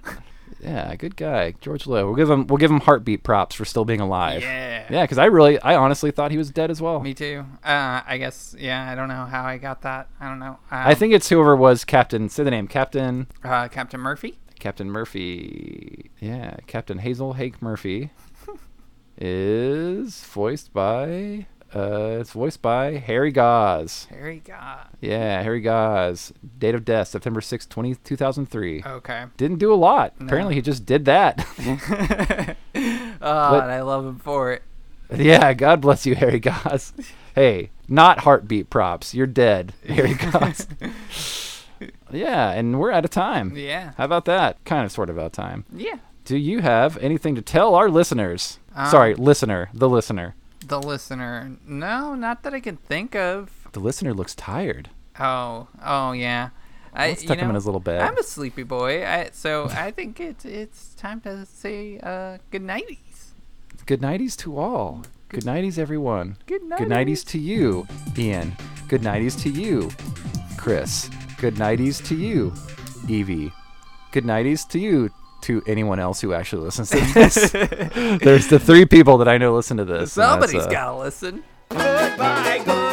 Yeah, 0.64 0.94
good 0.96 1.16
guy, 1.16 1.54
George 1.60 1.86
Lowe. 1.86 2.06
We'll 2.06 2.14
give 2.14 2.30
him 2.30 2.46
we'll 2.46 2.56
give 2.56 2.70
him 2.70 2.80
heartbeat 2.80 3.22
props 3.22 3.54
for 3.54 3.64
still 3.64 3.84
being 3.84 4.00
alive. 4.00 4.42
Yeah. 4.42 4.86
Yeah, 4.90 5.02
because 5.02 5.18
I 5.18 5.26
really 5.26 5.58
I 5.60 5.76
honestly 5.76 6.10
thought 6.10 6.30
he 6.30 6.38
was 6.38 6.50
dead 6.50 6.70
as 6.70 6.80
well. 6.80 7.00
Me 7.00 7.12
too. 7.14 7.44
Uh, 7.64 8.00
I 8.06 8.16
guess. 8.18 8.56
Yeah, 8.58 8.90
I 8.90 8.94
don't 8.94 9.08
know 9.08 9.26
how 9.26 9.44
I 9.44 9.58
got 9.58 9.82
that. 9.82 10.08
I 10.20 10.28
don't 10.28 10.38
know. 10.38 10.58
Um, 10.70 10.86
I 10.86 10.94
think 10.94 11.12
it's 11.12 11.28
whoever 11.28 11.54
was 11.54 11.84
Captain. 11.84 12.28
Say 12.28 12.44
the 12.44 12.50
name, 12.50 12.66
Captain 12.66 13.26
uh, 13.44 13.68
Captain 13.68 14.00
Murphy. 14.00 14.38
Captain 14.58 14.90
Murphy. 14.90 16.10
Yeah, 16.20 16.56
Captain 16.66 16.98
Hazel 16.98 17.34
Hank 17.34 17.60
Murphy 17.60 18.10
is 19.18 20.22
voiced 20.24 20.72
by 20.72 21.46
Uh, 21.74 22.18
it's 22.20 22.30
voiced 22.30 22.62
by 22.62 22.92
Harry 22.98 23.32
Goz. 23.32 24.06
Harry 24.10 24.40
God. 24.44 24.86
Yeah, 25.00 25.42
Harry 25.42 25.60
Goz. 25.60 26.32
Date 26.58 26.74
of 26.76 26.84
death, 26.84 27.08
September 27.08 27.40
sixth, 27.40 27.68
20, 27.68 27.96
2003. 27.96 28.82
Okay. 28.86 29.24
Didn't 29.36 29.58
do 29.58 29.72
a 29.72 29.74
lot. 29.74 30.12
Apparently, 30.20 30.54
he 30.54 30.62
just 30.62 30.86
did 30.86 31.04
that. 31.06 31.44
Oh, 33.26 33.50
But- 33.52 33.62
and 33.62 33.72
I 33.72 33.80
love 33.80 34.04
him 34.04 34.18
for 34.18 34.52
it. 34.52 34.62
yeah, 35.14 35.54
God 35.54 35.80
bless 35.80 36.04
you, 36.04 36.14
Harry 36.14 36.40
Goz. 36.40 36.92
hey, 37.34 37.70
not 37.88 38.20
heartbeat 38.20 38.68
props. 38.68 39.14
You're 39.14 39.26
dead, 39.26 39.72
Harry 39.88 40.12
Goz. 40.32 40.66
yeah, 42.10 42.50
and 42.50 42.78
we're 42.78 42.90
out 42.92 43.04
of 43.04 43.10
time. 43.10 43.56
Yeah. 43.56 43.92
How 43.96 44.04
about 44.04 44.26
that? 44.26 44.62
Kind 44.64 44.84
of, 44.84 44.92
sort 44.92 45.08
of 45.08 45.18
out 45.18 45.26
of 45.26 45.32
time. 45.32 45.64
Yeah. 45.74 45.96
Do 46.26 46.36
you 46.36 46.60
have 46.60 46.98
anything 46.98 47.34
to 47.34 47.42
tell 47.42 47.74
our 47.74 47.88
listeners? 47.88 48.58
Um, 48.74 48.90
Sorry, 48.90 49.14
listener, 49.14 49.70
the 49.72 49.88
listener. 49.88 50.34
The 50.66 50.80
listener. 50.80 51.56
No, 51.66 52.14
not 52.14 52.42
that 52.42 52.54
I 52.54 52.60
can 52.60 52.76
think 52.78 53.14
of. 53.14 53.68
The 53.72 53.80
listener 53.80 54.14
looks 54.14 54.34
tired. 54.34 54.90
Oh, 55.20 55.68
oh 55.84 56.12
yeah. 56.12 56.50
I, 56.94 57.08
Let's 57.08 57.22
you 57.22 57.28
tuck 57.28 57.38
him 57.38 57.48
in 57.50 57.54
his 57.54 57.66
little 57.66 57.80
bed. 57.80 58.00
I'm 58.00 58.16
a 58.16 58.22
sleepy 58.22 58.62
boy, 58.62 59.04
I, 59.04 59.30
so 59.32 59.68
I 59.70 59.90
think 59.90 60.20
it's 60.20 60.44
it's 60.44 60.94
time 60.94 61.20
to 61.22 61.44
say 61.44 61.98
uh, 62.00 62.38
good 62.50 62.62
nighties. 62.62 63.32
Good 63.84 64.00
nighties 64.00 64.36
to 64.38 64.56
all. 64.56 65.02
Good 65.28 65.42
nighties, 65.44 65.78
everyone. 65.78 66.36
Good 66.46 66.62
Good 66.62 66.88
nighties 66.88 67.26
to 67.26 67.38
you, 67.38 67.86
Ian. 68.16 68.56
Good 68.88 69.02
nighties 69.02 69.40
to 69.42 69.50
you, 69.50 69.90
Chris. 70.56 71.10
Good 71.38 71.56
nighties 71.56 72.04
to 72.06 72.14
you, 72.14 72.54
Evie. 73.08 73.52
Good 74.12 74.24
nighties 74.24 74.68
to 74.68 74.78
you, 74.78 75.10
to 75.44 75.62
anyone 75.66 75.98
else 75.98 76.20
who 76.20 76.32
actually 76.34 76.62
listens 76.64 76.90
to 76.90 77.00
this. 77.14 77.50
There's 78.20 78.48
the 78.48 78.58
three 78.58 78.84
people 78.86 79.18
that 79.18 79.28
I 79.28 79.38
know 79.38 79.54
listen 79.54 79.76
to 79.78 79.84
this. 79.84 80.16
and 80.16 80.22
that's, 80.24 80.30
Somebody's 80.52 80.66
uh, 80.66 80.70
gotta 80.70 80.98
listen. 80.98 81.44
Goodbye, 81.70 82.62
good 82.64 82.83